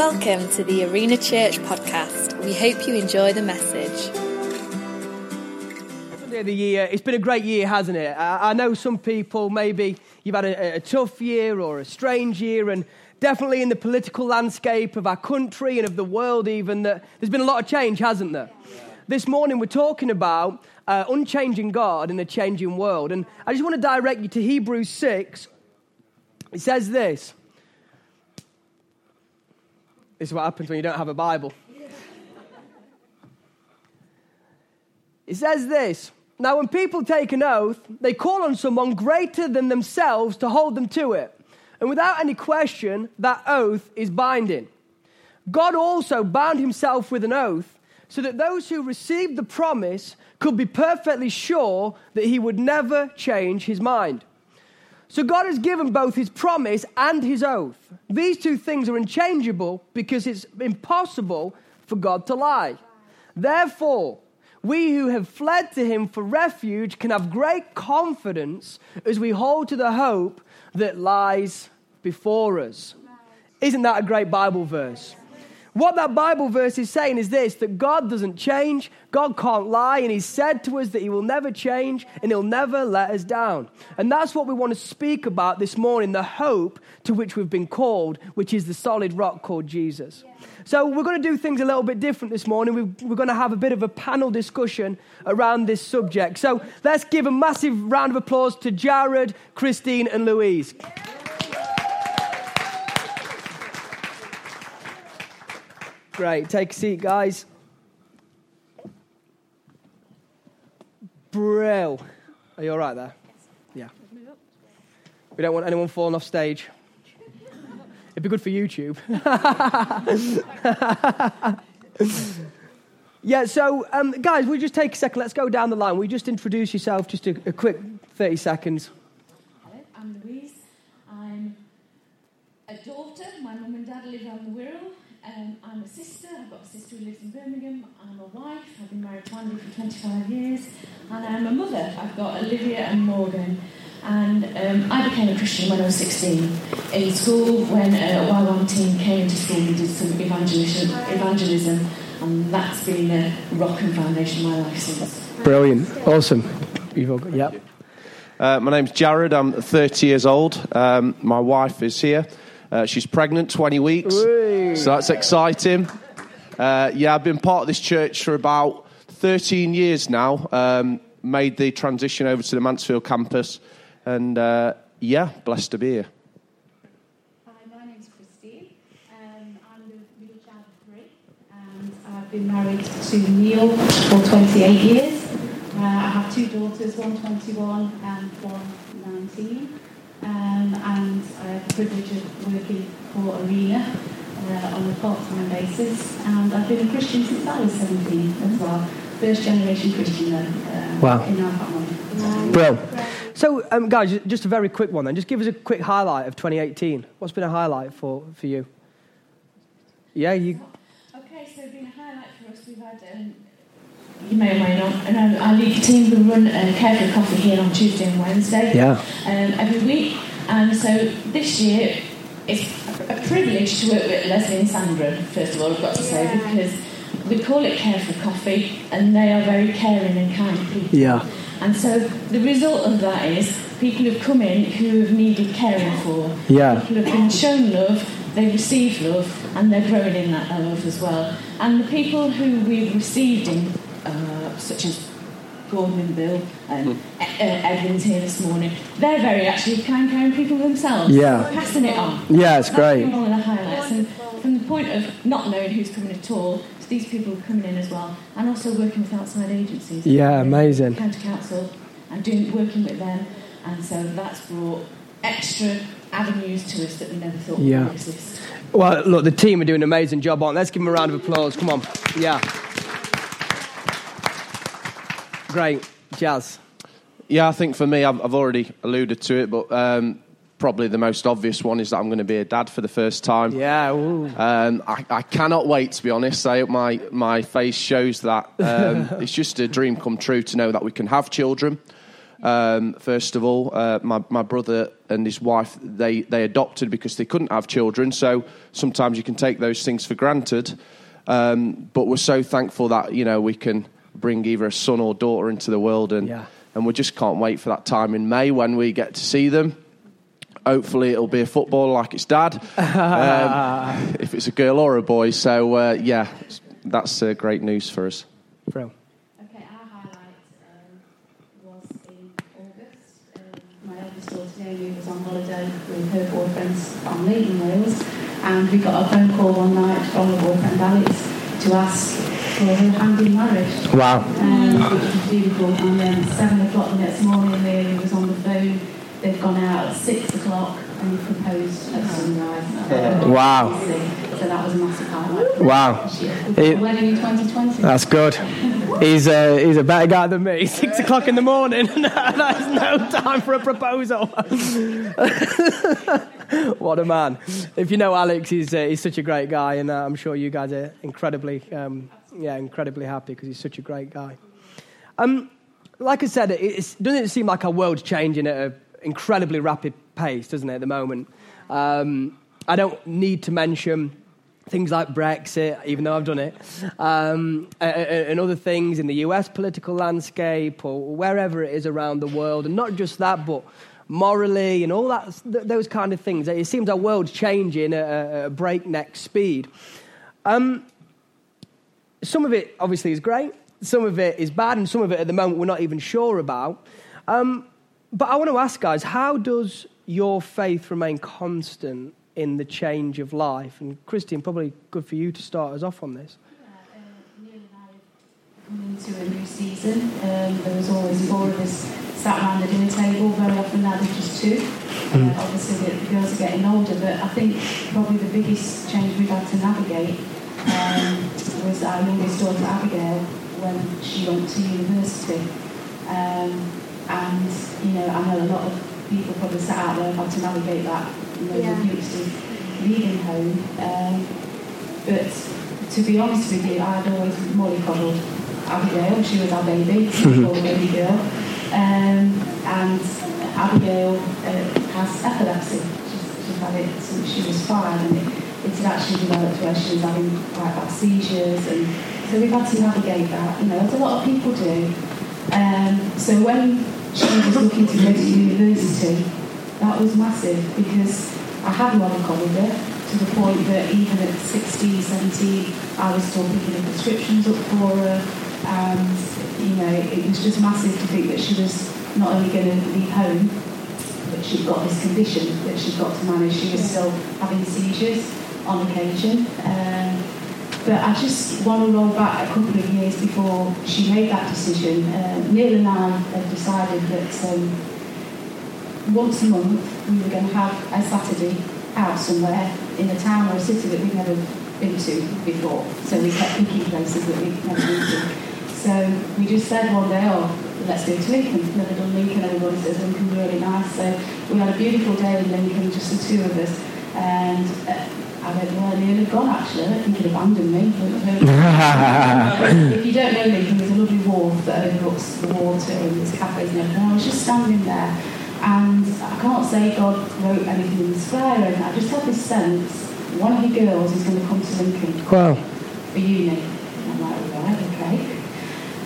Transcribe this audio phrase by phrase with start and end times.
[0.00, 2.42] Welcome to the Arena Church podcast.
[2.42, 4.10] We hope you enjoy the message.
[6.30, 6.88] the year.
[6.90, 8.16] It's been a great year, hasn't it?
[8.18, 12.70] I, know some people, maybe you've had a, a, tough year or a strange year,
[12.70, 12.86] and
[13.20, 17.28] definitely in the political landscape of our country and of the world, even, that there's
[17.28, 18.48] been a lot of change, hasn't there?
[19.06, 23.12] This morning, we're talking about uh, unchanging God in a changing world.
[23.12, 25.48] And I just want to direct you to Hebrews 6.
[26.52, 27.34] It says this.
[30.20, 31.50] This is what happens when you don't have a Bible.
[35.26, 39.68] It says this Now, when people take an oath, they call on someone greater than
[39.68, 41.34] themselves to hold them to it.
[41.80, 44.68] And without any question, that oath is binding.
[45.50, 47.78] God also bound himself with an oath
[48.10, 53.08] so that those who received the promise could be perfectly sure that he would never
[53.16, 54.26] change his mind.
[55.10, 57.76] So God has given both his promise and his oath.
[58.08, 61.52] These two things are unchangeable because it's impossible
[61.88, 62.78] for God to lie.
[63.34, 64.18] Therefore,
[64.62, 69.66] we who have fled to him for refuge can have great confidence as we hold
[69.70, 70.40] to the hope
[70.76, 71.70] that lies
[72.02, 72.94] before us.
[73.60, 75.16] Isn't that a great Bible verse?
[75.72, 80.00] What that Bible verse is saying is this that God doesn't change, God can't lie,
[80.00, 83.22] and He said to us that He will never change and He'll never let us
[83.22, 83.68] down.
[83.96, 87.50] And that's what we want to speak about this morning the hope to which we've
[87.50, 90.24] been called, which is the solid rock called Jesus.
[90.64, 92.96] So, we're going to do things a little bit different this morning.
[93.02, 96.38] We're going to have a bit of a panel discussion around this subject.
[96.38, 100.74] So, let's give a massive round of applause to Jared, Christine, and Louise.
[106.20, 106.50] Great.
[106.50, 107.46] Take a seat, guys.
[111.30, 111.98] Brill.
[112.58, 113.14] Are you all right there?
[113.74, 113.88] Yeah.
[115.34, 116.68] We don't want anyone falling off stage.
[118.10, 118.98] It'd be good for YouTube.
[123.22, 125.20] yeah, so, um, guys, we just take a second.
[125.20, 125.96] Let's go down the line.
[125.96, 127.80] We just introduce yourself, just a, a quick
[128.16, 128.90] 30 seconds.
[129.64, 130.52] Hello, I'm Louise.
[131.10, 131.56] I'm
[132.68, 133.24] a daughter.
[133.42, 134.92] My mum and dad live on the Wirral.
[135.24, 136.28] Um, I'm a sister.
[136.38, 137.84] I've got a sister who lives in Birmingham.
[138.02, 138.64] I'm a wife.
[138.80, 140.68] I've been married to Andy for 25 years.
[141.10, 141.94] And I'm a mother.
[141.98, 143.60] I've got Olivia and Morgan.
[144.02, 146.58] And um, I became a Christian when I was 16
[146.94, 151.86] in school when uh, a YWAM team came to school and did some evangelism, evangelism
[152.22, 155.28] and that's been the rock and foundation of my life since.
[155.42, 155.88] Brilliant.
[156.06, 156.48] Awesome.
[156.94, 157.62] You've all got, yep.
[158.38, 159.32] Uh, my name's Jared.
[159.32, 160.60] I'm 30 years old.
[160.72, 162.26] Um, my wife is here.
[162.70, 164.14] Uh, she's pregnant, 20 weeks.
[164.14, 165.88] So that's exciting.
[166.58, 170.48] Uh, yeah, I've been part of this church for about 13 years now.
[170.52, 173.60] Um, made the transition over to the Mansfield campus.
[174.06, 176.06] And uh, yeah, blessed to be here.
[177.46, 178.74] Hi, my name's Christine.
[179.12, 181.10] Um, I'm the middle child of three.
[181.50, 185.24] And I've been married to Neil for 28 years.
[185.76, 189.79] Uh, I have two daughters, one 21 and one 19.
[190.22, 192.82] Um, and I have the privilege of working
[193.12, 193.96] for Arena
[194.48, 196.18] uh, on a part-time basis.
[196.26, 198.84] And I've been a Christian since I was 17 as well.
[199.20, 201.24] First generation Christian uh, wow.
[201.24, 202.52] in our family.
[202.52, 202.78] Bro.
[203.34, 205.14] So, um, guys, just a very quick one then.
[205.14, 207.06] Just give us a quick highlight of 2018.
[207.18, 208.66] What's been a highlight for, for you?
[210.12, 210.60] Yeah, you.
[211.14, 212.66] Okay, so been a highlight for us.
[212.66, 213.34] We've had um,
[214.28, 214.92] you may or may not.
[215.06, 218.06] And I, I lead the team who run uh, Care for Coffee here on Tuesday
[218.06, 218.92] and Wednesday yeah.
[219.26, 220.16] um, every week.
[220.48, 221.96] And so this year,
[222.46, 222.62] it's
[223.08, 226.36] a privilege to work with Leslie and Sandra, first of all, I've got to say,
[226.36, 226.74] because
[227.28, 230.98] we call it Care for Coffee, and they are very caring and kind people.
[230.98, 231.28] Yeah.
[231.60, 235.96] And so the result of that is people have come in who have needed caring
[235.98, 236.36] for.
[236.48, 236.80] Yeah.
[236.80, 241.00] People have been shown love, they receive love, and they're growing in that love as
[241.00, 241.36] well.
[241.60, 243.72] And the people who we've received in
[244.04, 245.08] uh, such as
[245.70, 246.98] Gordon and Bill and mm.
[247.38, 248.72] Edwin's here this morning.
[248.98, 251.14] They're very actually kind, caring people themselves.
[251.14, 251.48] Yeah.
[251.52, 252.24] Passing it on.
[252.28, 253.06] Yeah, it's That's great.
[253.06, 253.90] one of the highlights.
[253.92, 254.08] And
[254.42, 257.64] from the point of not knowing who's coming at all, to these people are coming
[257.64, 260.06] in as well, and also working with outside agencies.
[260.06, 260.96] Yeah, amazing.
[260.96, 261.70] County Council
[262.10, 263.26] and doing working with them,
[263.64, 264.84] and so that's brought
[265.22, 265.78] extra
[266.12, 267.84] avenues to us that we never thought yeah.
[267.84, 268.40] would exist.
[268.72, 270.54] Well, look, the team are doing an amazing job on.
[270.54, 271.56] Let's give them a round of applause.
[271.56, 271.82] Come on.
[272.16, 272.40] Yeah.
[275.52, 275.88] Great.
[276.16, 276.58] Jazz.
[277.26, 280.22] Yeah, I think for me, I've, I've already alluded to it, but um,
[280.58, 282.88] probably the most obvious one is that I'm going to be a dad for the
[282.88, 283.52] first time.
[283.52, 283.90] Yeah.
[283.90, 286.46] Um, I, I, cannot wait, to be honest.
[286.46, 288.48] I hope my, my face shows that.
[288.60, 291.78] Um, it's just a dream come true to know that we can have children.
[292.42, 297.16] Um, first of all, uh, my, my brother and his wife they they adopted because
[297.16, 298.12] they couldn't have children.
[298.12, 300.78] So sometimes you can take those things for granted.
[301.26, 305.14] Um, but we're so thankful that you know we can bring either a son or
[305.14, 306.44] daughter into the world, and Yeah.
[306.74, 309.48] and we just can't wait for that time in May when we get to see
[309.48, 309.76] them.
[310.66, 315.02] Hopefully, it'll be a footballer like its dad, um, if it's a girl or a
[315.02, 315.30] boy.
[315.30, 316.28] So uh, yeah,
[316.84, 318.24] that's uh, great news for us.
[318.68, 318.92] Bro.
[319.42, 321.00] Okay, our highlight um,
[321.64, 323.22] was in August.
[323.36, 328.04] Um, my eldest daughter Naomi was on holiday with her boyfriend's family in Wales,
[328.42, 332.29] and we got a phone call one night from the boyfriend Alex to ask
[332.66, 333.88] her hand in marriage.
[333.92, 334.20] Wow.
[334.20, 335.66] um, which was beautiful.
[335.66, 338.80] And then seven o'clock the next morning, Mary was on the phone.
[339.20, 343.26] They've gone out at six o'clock and he proposed at sunrise.
[343.26, 343.78] Wow.
[343.80, 345.60] So that was a massive highlight.
[345.60, 346.08] Wow.
[346.56, 347.82] It- wedding in 2020.
[347.82, 348.34] That's good.
[349.00, 350.66] He's a, he's a better guy than me.
[350.66, 351.86] Six o'clock in the morning.
[352.02, 354.26] That's no time for a proposal.
[356.78, 357.38] what a man.
[357.76, 360.34] If you know Alex, he's, uh, he's such a great guy, and uh, I'm sure
[360.34, 364.36] you guys are incredibly, um, yeah, incredibly happy because he's such a great guy.
[365.18, 365.50] Um,
[365.98, 370.48] like I said, it doesn't seem like our world's changing at an incredibly rapid pace,
[370.48, 371.28] doesn't it, at the moment?
[371.68, 374.16] Um, I don't need to mention
[374.68, 376.54] things like Brexit, even though I've done it,
[376.98, 382.28] um, and other things in the US political landscape or wherever it is around the
[382.28, 382.66] world.
[382.66, 383.64] And not just that, but
[384.08, 386.48] morally and all that, those kind of things.
[386.48, 389.68] It seems our world's changing at a breakneck speed.
[390.44, 390.86] Um,
[392.22, 395.20] some of it obviously is great, some of it is bad, and some of it
[395.20, 396.86] at the moment we're not even sure about.
[397.28, 397.66] Um,
[398.12, 403.18] but I want to ask, guys, how does your faith remain constant in the change
[403.18, 403.80] of life?
[403.80, 406.36] And Christine, probably good for you to start us off on this.
[406.60, 410.02] Yeah, uh, Neil and I come into a new season.
[410.02, 413.28] Um, there was always four of us sat around the dinner table.
[413.30, 414.58] Very often now there's just two.
[415.12, 417.56] Uh, obviously, the, the girls are getting older, but I think
[417.92, 420.18] probably the biggest change we've had to navigate
[420.66, 421.30] um,
[421.64, 423.18] was our youngest daughter Abigail
[423.60, 425.40] when she went to university.
[426.08, 426.70] Um,
[427.08, 427.50] and
[427.84, 430.84] you know, I know a lot of people probably sat out there how to navigate
[430.84, 431.12] that.
[431.40, 431.78] You know, Yeah.
[431.78, 432.28] with youngsters
[432.82, 433.64] leaving home.
[433.78, 434.26] Um,
[435.06, 438.20] but to be honest with you, I'd always mollycoddled
[438.68, 439.22] Abigail.
[439.22, 440.06] She was our baby,
[440.46, 441.18] or baby girl.
[441.72, 442.34] Um,
[442.64, 443.00] and
[443.54, 445.78] Abigail uh, has epilepsy.
[446.10, 448.39] She's, she's had it since she was five, and it,
[448.70, 451.66] it had actually developed where she was having quite bad seizures.
[451.66, 451.86] And
[452.30, 454.92] so we've had to navigate that, you know, as a lot of people do.
[455.52, 456.84] Um, so when
[457.14, 459.24] she was looking to go to university,
[459.80, 461.34] that was massive because
[461.64, 466.46] I had mollycoddled her to the point that even at 16, 17, I was still
[466.46, 468.22] picking the prescriptions up for her.
[468.66, 469.18] And,
[469.58, 472.86] you know, it was just massive to think that she was not only going to
[472.90, 473.50] leave home,
[474.30, 476.54] but she'd got this condition that she'd got to manage.
[476.54, 479.46] She was still having seizures on occasion.
[479.64, 480.22] Um,
[480.84, 484.48] but I just want to roll back a couple of years before she made that
[484.48, 485.04] decision.
[485.12, 490.54] Uh, Neil and I had decided that um, once a month we were going to
[490.54, 491.56] have a Saturday
[491.96, 494.34] out somewhere in a town or a city that we'd never
[494.80, 495.84] been to before.
[496.04, 498.50] So we kept picking places that we'd never been to.
[498.68, 500.48] So we just said one day, oh,
[500.86, 501.76] let's go to Lincoln.
[501.76, 503.94] Never done Lincoln, everybody says Lincoln's really nice.
[503.94, 504.20] So
[504.50, 506.80] we had a beautiful day in Lincoln, just the two of us.
[507.14, 508.08] And uh,
[508.42, 509.84] I went, well, Neil had gone actually.
[509.84, 510.92] I don't think he'd abandoned me.
[512.96, 516.32] if you don't know Lincoln, there's a lovely wharf that overlooks the water and there's
[516.38, 517.02] cafes and everything.
[517.02, 518.16] I was just standing there
[518.62, 522.42] and I can't say God wrote anything in the square and I just had this
[522.44, 523.06] sense
[523.38, 525.54] one of your girls is going to come to Lincoln Wow.
[525.54, 526.48] for uni.
[526.60, 528.36] And I'm like, right, okay.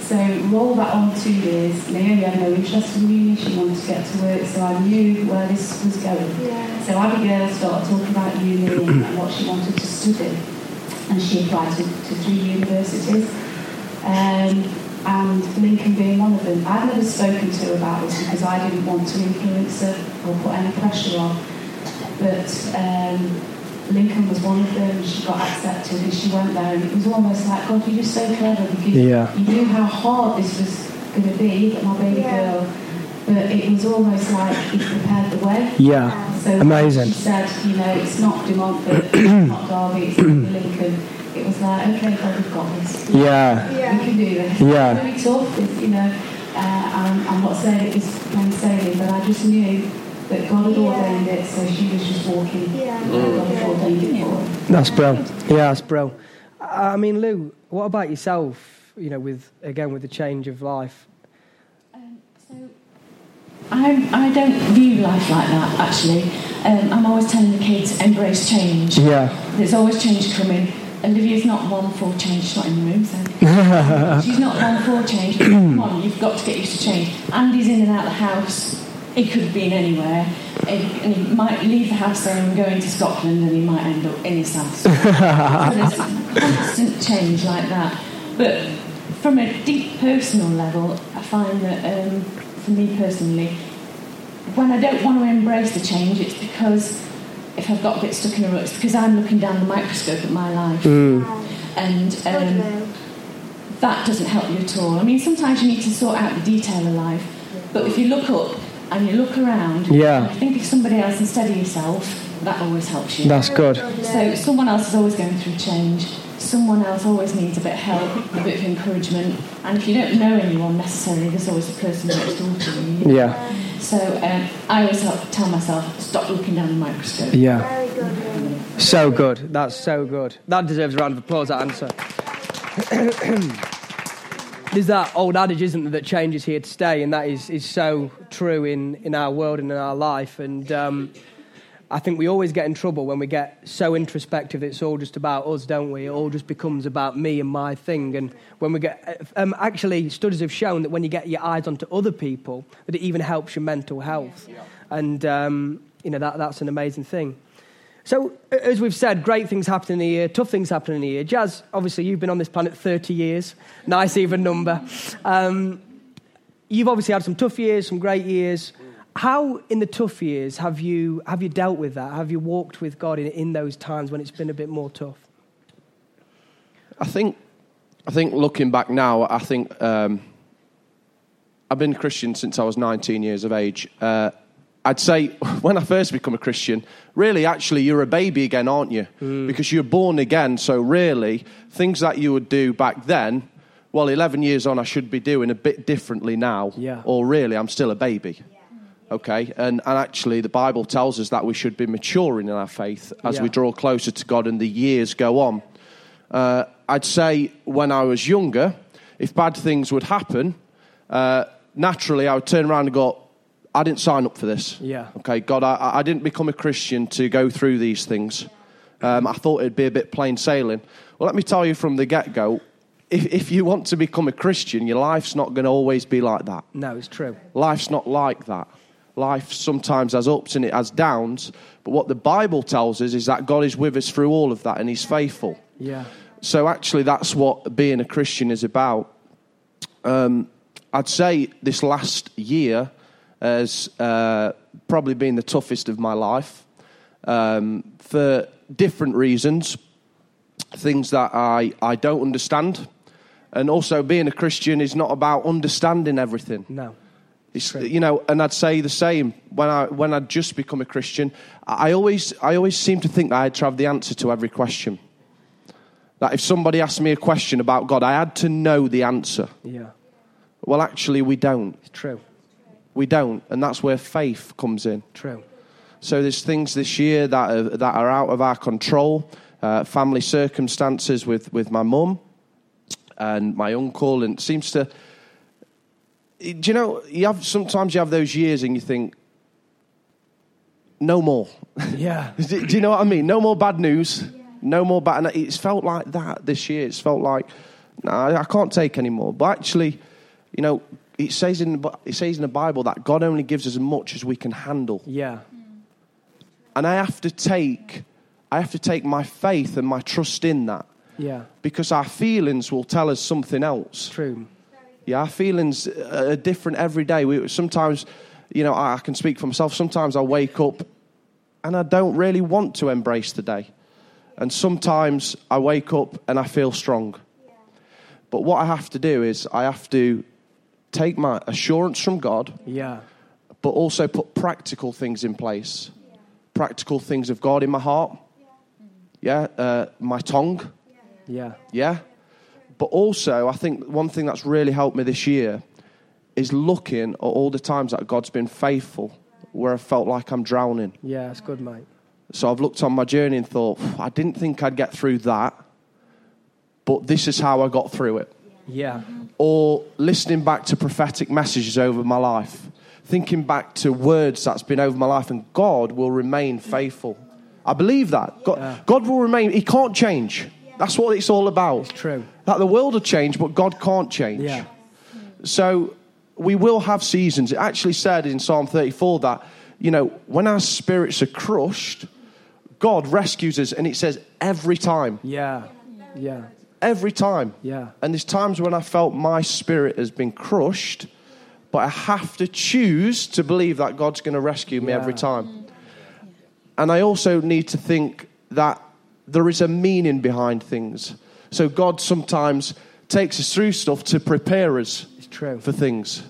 [0.05, 0.17] So
[0.49, 1.89] roll that on two years.
[1.89, 5.25] Naomi had no interest in uni, she wanted to get to work, so I knew
[5.25, 6.43] where this was going.
[6.43, 6.83] Yeah.
[6.85, 10.37] So Abigail started talking about uni and what she wanted to study.
[11.09, 13.31] And she applied to, to three universities.
[14.05, 14.63] Um,
[15.07, 16.67] and Lincoln being one of them.
[16.67, 19.97] I'd never spoken to her about this because I didn't want to influence her
[20.29, 21.43] or put any pressure on.
[22.19, 23.41] But um,
[23.91, 25.03] Lincoln was one of them.
[25.05, 26.75] She got accepted and she went there.
[26.75, 29.35] And it was almost like, God, you're just so clever because Yeah.
[29.37, 32.53] you knew how hard this was going to be, my baby Yeah.
[32.53, 32.67] girl.
[33.27, 35.73] But it was almost like he prepared the way.
[35.79, 36.33] Yeah.
[36.39, 37.07] So Amazing.
[37.07, 39.15] She said, you know, it's not De Montfort, it's
[39.49, 41.03] not Derby, it's Lincoln.
[41.35, 43.11] It was like, okay, God, we've got this.
[43.11, 43.71] Yeah.
[43.71, 43.99] Yeah.
[43.99, 44.61] We can do this.
[44.61, 44.93] Yeah.
[44.93, 46.13] it's Very tough, it's, you know.
[46.57, 46.59] Uh,
[46.95, 49.91] I'm, I'm not saying it was plain sailing, but I just knew
[50.29, 50.89] that God had Yeah.
[50.89, 52.75] ordained it, so she was just walking.
[52.75, 53.01] Yeah.
[53.09, 54.73] God had ordained it for her.
[54.73, 55.31] That's brilliant.
[55.49, 56.19] Yeah, that's brilliant.
[56.61, 58.93] I mean, Lou, what about yourself?
[58.97, 61.07] You know, with again with the change of life.
[61.95, 62.55] Um, so
[63.73, 66.23] I, I don't view life like that, actually.
[66.65, 68.99] Um, I'm always telling the kids, embrace change.
[68.99, 69.29] Yeah.
[69.57, 70.73] There's always change coming.
[71.03, 72.45] Olivia's not one for change.
[72.45, 73.19] She's not in the room, so
[74.25, 75.39] she's not one for change.
[75.39, 77.13] Come on, you've got to get used to change.
[77.33, 78.84] Andy's in and out of the house.
[79.15, 80.27] He could have been anywhere,
[80.67, 83.83] and and he might leave the house saying, "I'm going to Scotland," and he might
[83.83, 84.79] end up in his house.
[84.83, 88.01] so there's constant change like that.
[88.37, 88.69] But
[89.23, 93.57] from a deep personal level, I find that um, for me personally,
[94.55, 97.01] when I don't want to embrace the change, it's because
[97.57, 99.67] if I've got a bit stuck in a rut, it's because I'm looking down the
[99.67, 100.85] microscope at my life.
[101.77, 102.93] And um,
[103.81, 104.99] that doesn't help you at all.
[104.99, 108.09] I mean, sometimes you need to sort out the detail of life, but if you
[108.09, 108.59] look up
[108.91, 110.27] and you look around Yeah.
[110.35, 113.27] think of somebody else instead of yourself, that always helps you.
[113.29, 113.77] That's good.
[114.05, 116.07] So someone else is always going through change.
[116.39, 119.41] Someone else always needs a bit of help, a bit of encouragement.
[119.65, 123.17] And if you don't know anyone necessarily, there's always a person next door to you.
[123.17, 123.53] Yeah.
[123.79, 127.33] So um, I always help tell myself, stop looking down the microscope.
[127.33, 127.87] Yeah.
[127.95, 129.53] Good, So good.
[129.53, 130.37] That's so good.
[130.49, 131.89] That deserves a round of applause, that answer.
[134.75, 137.49] There's that old adage, isn't there, that change is here to stay, and that is,
[137.49, 140.41] is so true in, in our world and in our life.
[140.41, 141.13] And um,
[141.93, 144.99] I think we always get in trouble when we get so introspective that it's all
[144.99, 146.07] just about us, don't we?
[146.07, 148.17] It all just becomes about me and my thing.
[148.17, 151.69] And when we get, um, actually, studies have shown that when you get your eyes
[151.69, 154.49] onto other people, that it even helps your mental health.
[154.91, 157.37] And, um, you know, that, that's an amazing thing.
[158.07, 161.07] So, as we've said, great things happen in a year, tough things happen in a
[161.07, 161.25] year.
[161.25, 163.55] Jazz, obviously, you've been on this planet 30 years.
[163.87, 164.87] Nice even number.
[165.25, 165.81] Um,
[166.69, 168.75] you've obviously had some tough years, some great years.
[169.17, 172.13] How, in the tough years, have you, have you dealt with that?
[172.13, 174.91] Have you walked with God in, in those times when it's been a bit more
[174.91, 175.19] tough?
[177.01, 177.39] I think,
[178.07, 180.21] I think looking back now, I think um,
[181.71, 183.89] I've been a Christian since I was 19 years of age.
[184.01, 184.33] Uh,
[184.85, 185.29] I'd say
[185.63, 189.07] when I first become a Christian, really, actually, you're a baby again, aren't you?
[189.19, 190.59] Because you're born again.
[190.59, 193.49] So, really, things that you would do back then,
[193.93, 196.73] well, 11 years on, I should be doing a bit differently now.
[196.77, 197.01] Yeah.
[197.05, 198.43] Or really, I'm still a baby.
[199.11, 202.67] Okay, and, and actually, the Bible tells us that we should be maturing in our
[202.67, 203.43] faith as Yeah.
[203.43, 205.63] we draw closer to God and the years go on.
[206.31, 208.75] Uh, I'd say when I was younger,
[209.19, 210.55] if bad things would happen,
[211.11, 213.19] uh, naturally I would turn around and go,
[213.75, 214.81] I didn't sign up for this.
[214.81, 215.09] Yeah.
[215.19, 218.47] Okay, God, I, I didn't become a Christian to go through these things.
[219.03, 220.81] Um, I thought it'd be a bit plain sailing.
[221.19, 222.61] Well, let me tell you from the get go
[223.11, 226.21] if, if you want to become a Christian, your life's not going to always be
[226.21, 226.65] like that.
[226.75, 227.37] No, it's true.
[227.55, 228.67] Life's not like that.
[229.17, 231.53] Life sometimes has ups and it has downs.
[231.85, 234.65] But what the Bible tells us is that God is with us through all of
[234.65, 235.59] that and He's faithful.
[235.79, 236.07] Yeah.
[236.41, 239.17] So actually, that's what being a Christian is about.
[240.03, 240.49] Um,
[240.93, 242.91] I'd say this last year
[243.45, 244.53] has uh,
[244.89, 246.65] probably been the toughest of my life
[247.25, 249.77] um, for different reasons,
[250.77, 252.89] things that I, I don't understand.
[253.53, 256.65] And also, being a Christian is not about understanding everything.
[256.69, 256.97] No.
[257.53, 260.85] It's, you know, and I'd say the same when I when I'd just become a
[260.85, 261.31] Christian.
[261.65, 264.33] I always I always seem to think that I had to have the answer to
[264.33, 264.99] every question.
[266.19, 269.49] That if somebody asked me a question about God, I had to know the answer.
[269.63, 269.91] Yeah.
[270.67, 271.77] Well, actually, we don't.
[271.83, 272.21] It's true.
[272.95, 275.03] We don't, and that's where faith comes in.
[275.13, 275.43] True.
[276.01, 279.31] So there's things this year that are, that are out of our control.
[279.63, 282.21] Uh, family circumstances with with my mum
[283.17, 284.87] and my uncle, and it seems to.
[286.39, 287.03] Do you know?
[287.07, 289.15] You have sometimes you have those years, and you think,
[291.01, 291.49] no more.
[291.97, 292.33] Yeah.
[292.37, 293.27] do, do you know what I mean?
[293.27, 294.25] No more bad news.
[294.63, 295.25] No more bad.
[295.25, 296.87] And it's felt like that this year.
[296.87, 297.49] It's felt like,
[298.03, 299.33] no, I I can't take any more.
[299.33, 299.99] But actually,
[300.57, 300.83] you know,
[301.19, 303.81] it says in the, it says in the Bible that God only gives us as
[303.81, 305.39] much as we can handle Yeah.
[306.77, 308.03] and I have to take
[308.53, 310.87] I have to take my faith and my trust in that
[311.19, 311.43] Yeah.
[311.63, 314.09] because our feelings will tell us something else.
[314.09, 314.47] True.
[315.07, 317.25] Yeah, our feelings are different every day.
[317.25, 318.07] We sometimes,
[318.55, 319.75] you know, I I can speak for myself.
[319.75, 320.87] Sometimes I wake up
[321.63, 323.69] and I don't really want to embrace the day,
[324.39, 327.17] and sometimes I wake up and I feel strong.
[328.31, 330.25] But what I have to do is I have to
[330.95, 333.01] take my assurance from God Yeah.
[333.63, 335.91] but also put practical things in place.
[336.55, 338.17] Practical things of God in my heart.
[339.21, 340.61] Yeah, uh, my tongue.
[341.27, 341.55] Yeah.
[341.73, 341.99] Yeah.
[342.79, 345.63] But also, I think one thing that's really helped me this year
[346.37, 349.17] is looking at all the times that God's been faithful
[349.53, 350.93] where I felt like I'm drowning.
[351.03, 351.31] Yeah.
[351.31, 351.87] It's good, mate.
[352.33, 355.55] So I've looked on my journey and thought, I didn't think I'd get through that,
[356.85, 358.33] but this is how I got through it
[358.67, 359.03] Yeah.
[359.39, 362.69] or listening back to prophetic messages over my life
[363.05, 367.19] thinking back to words that's been over my life, and God will remain faithful.
[367.67, 368.43] I believe that.
[368.45, 368.79] God, Yeah.
[368.87, 370.49] God will remain, He can't change.
[370.79, 371.81] That's what it's all about.
[371.91, 372.25] It's true.
[372.47, 374.43] That the world will change, but God can't change.
[374.43, 374.65] Yeah.
[375.45, 375.95] So
[376.37, 377.53] we will have seasons.
[377.53, 379.47] It actually said in Psalm 34 that,
[379.79, 382.07] you know, when our spirits are crushed,
[382.79, 385.21] God rescues us, and it says every time.
[385.23, 385.65] Yeah.
[386.17, 386.43] Yeah.
[386.85, 387.55] Every time.
[387.63, 387.89] Yeah.
[388.03, 391.07] And there's times when I felt my spirit has been crushed,
[391.73, 394.99] but I have to choose to believe that God's going to rescue me Yeah.
[395.01, 395.65] every time.
[396.77, 398.81] And I also need to think that
[399.27, 401.15] there is a meaning behind things.
[401.51, 402.75] So God sometimes
[403.09, 405.59] takes us through stuff to prepare us It's true.
[405.61, 406.23] for things.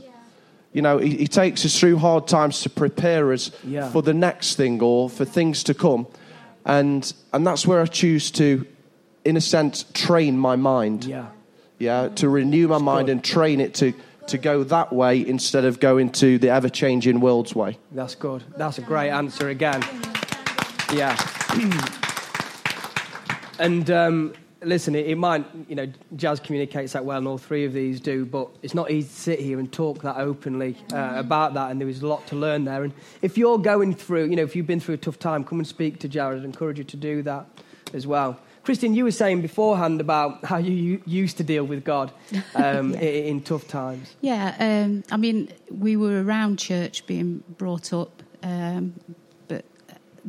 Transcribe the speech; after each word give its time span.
You 0.72 0.82
know, 0.82 0.98
he, 0.98 1.16
he 1.16 1.26
takes 1.26 1.64
us 1.64 1.78
through 1.78 1.98
hard 1.98 2.26
times 2.28 2.60
to 2.62 2.70
prepare 2.70 3.32
us 3.32 3.50
Yeah. 3.66 3.90
for 3.90 4.02
the 4.02 4.14
next 4.14 4.54
thing 4.56 4.80
or 4.82 5.08
for 5.10 5.24
things 5.24 5.64
to 5.64 5.74
come. 5.74 6.06
And, 6.64 7.12
and 7.32 7.46
that's 7.46 7.66
where 7.66 7.80
I 7.80 7.86
choose 7.86 8.30
to, 8.32 8.66
in 9.24 9.36
a 9.36 9.40
sense, 9.40 9.84
train 9.94 10.38
my 10.38 10.56
mind. 10.56 11.04
Yeah. 11.04 11.28
Yeah, 11.78 12.08
to 12.16 12.28
renew 12.28 12.68
my 12.68 12.78
mind 12.78 13.06
good. 13.06 13.12
and 13.12 13.24
train 13.24 13.60
it 13.60 13.74
to, 13.74 13.92
to 14.28 14.38
go 14.38 14.62
that 14.64 14.92
way 14.92 15.26
instead 15.26 15.64
of 15.64 15.80
going 15.80 16.10
to 16.12 16.38
the 16.38 16.50
ever 16.50 16.68
changing 16.68 17.20
world's 17.20 17.54
way. 17.54 17.78
That's 17.90 18.14
good. 18.14 18.44
That's 18.56 18.78
a 18.78 18.82
great 18.82 19.10
answer 19.10 19.48
again. 19.48 19.82
Yeah. 20.92 21.16
and 23.58 23.90
um, 23.90 24.34
listen, 24.62 24.94
it, 24.94 25.06
it 25.06 25.16
might, 25.16 25.44
you 25.68 25.74
know, 25.74 25.86
Jazz 26.16 26.40
communicates 26.40 26.92
that 26.92 27.04
well, 27.04 27.18
and 27.18 27.26
all 27.26 27.38
three 27.38 27.64
of 27.64 27.72
these 27.72 28.00
do, 28.00 28.24
but 28.24 28.48
it's 28.62 28.74
not 28.74 28.90
easy 28.90 29.08
to 29.08 29.14
sit 29.14 29.40
here 29.40 29.58
and 29.58 29.70
talk 29.72 30.02
that 30.02 30.16
openly 30.16 30.76
uh, 30.92 31.14
about 31.16 31.54
that, 31.54 31.70
and 31.70 31.80
there 31.80 31.88
is 31.88 32.02
a 32.02 32.06
lot 32.06 32.26
to 32.28 32.36
learn 32.36 32.64
there. 32.64 32.84
And 32.84 32.92
if 33.22 33.36
you're 33.36 33.58
going 33.58 33.94
through, 33.94 34.26
you 34.26 34.36
know, 34.36 34.42
if 34.42 34.54
you've 34.56 34.66
been 34.66 34.80
through 34.80 34.94
a 34.94 34.98
tough 34.98 35.18
time, 35.18 35.44
come 35.44 35.58
and 35.58 35.66
speak 35.66 35.98
to 36.00 36.08
Jared. 36.08 36.38
I'd 36.38 36.44
encourage 36.44 36.78
you 36.78 36.84
to 36.84 36.96
do 36.96 37.22
that 37.22 37.46
as 37.92 38.06
well. 38.06 38.38
Christine, 38.64 38.94
you 38.94 39.04
were 39.04 39.10
saying 39.10 39.42
beforehand 39.42 40.00
about 40.00 40.44
how 40.44 40.56
you, 40.56 41.02
used 41.06 41.36
to 41.36 41.44
deal 41.44 41.64
with 41.64 41.84
God 41.84 42.10
um, 42.54 42.94
Yeah. 42.94 43.00
in 43.00 43.42
tough 43.42 43.68
times. 43.68 44.14
Yeah, 44.22 44.54
um, 44.58 45.04
I 45.10 45.16
mean, 45.18 45.50
we 45.70 45.96
were 45.96 46.22
around 46.22 46.58
church 46.58 47.06
being 47.06 47.44
brought 47.58 47.92
up, 47.92 48.22
um, 48.42 48.94
but 49.48 49.64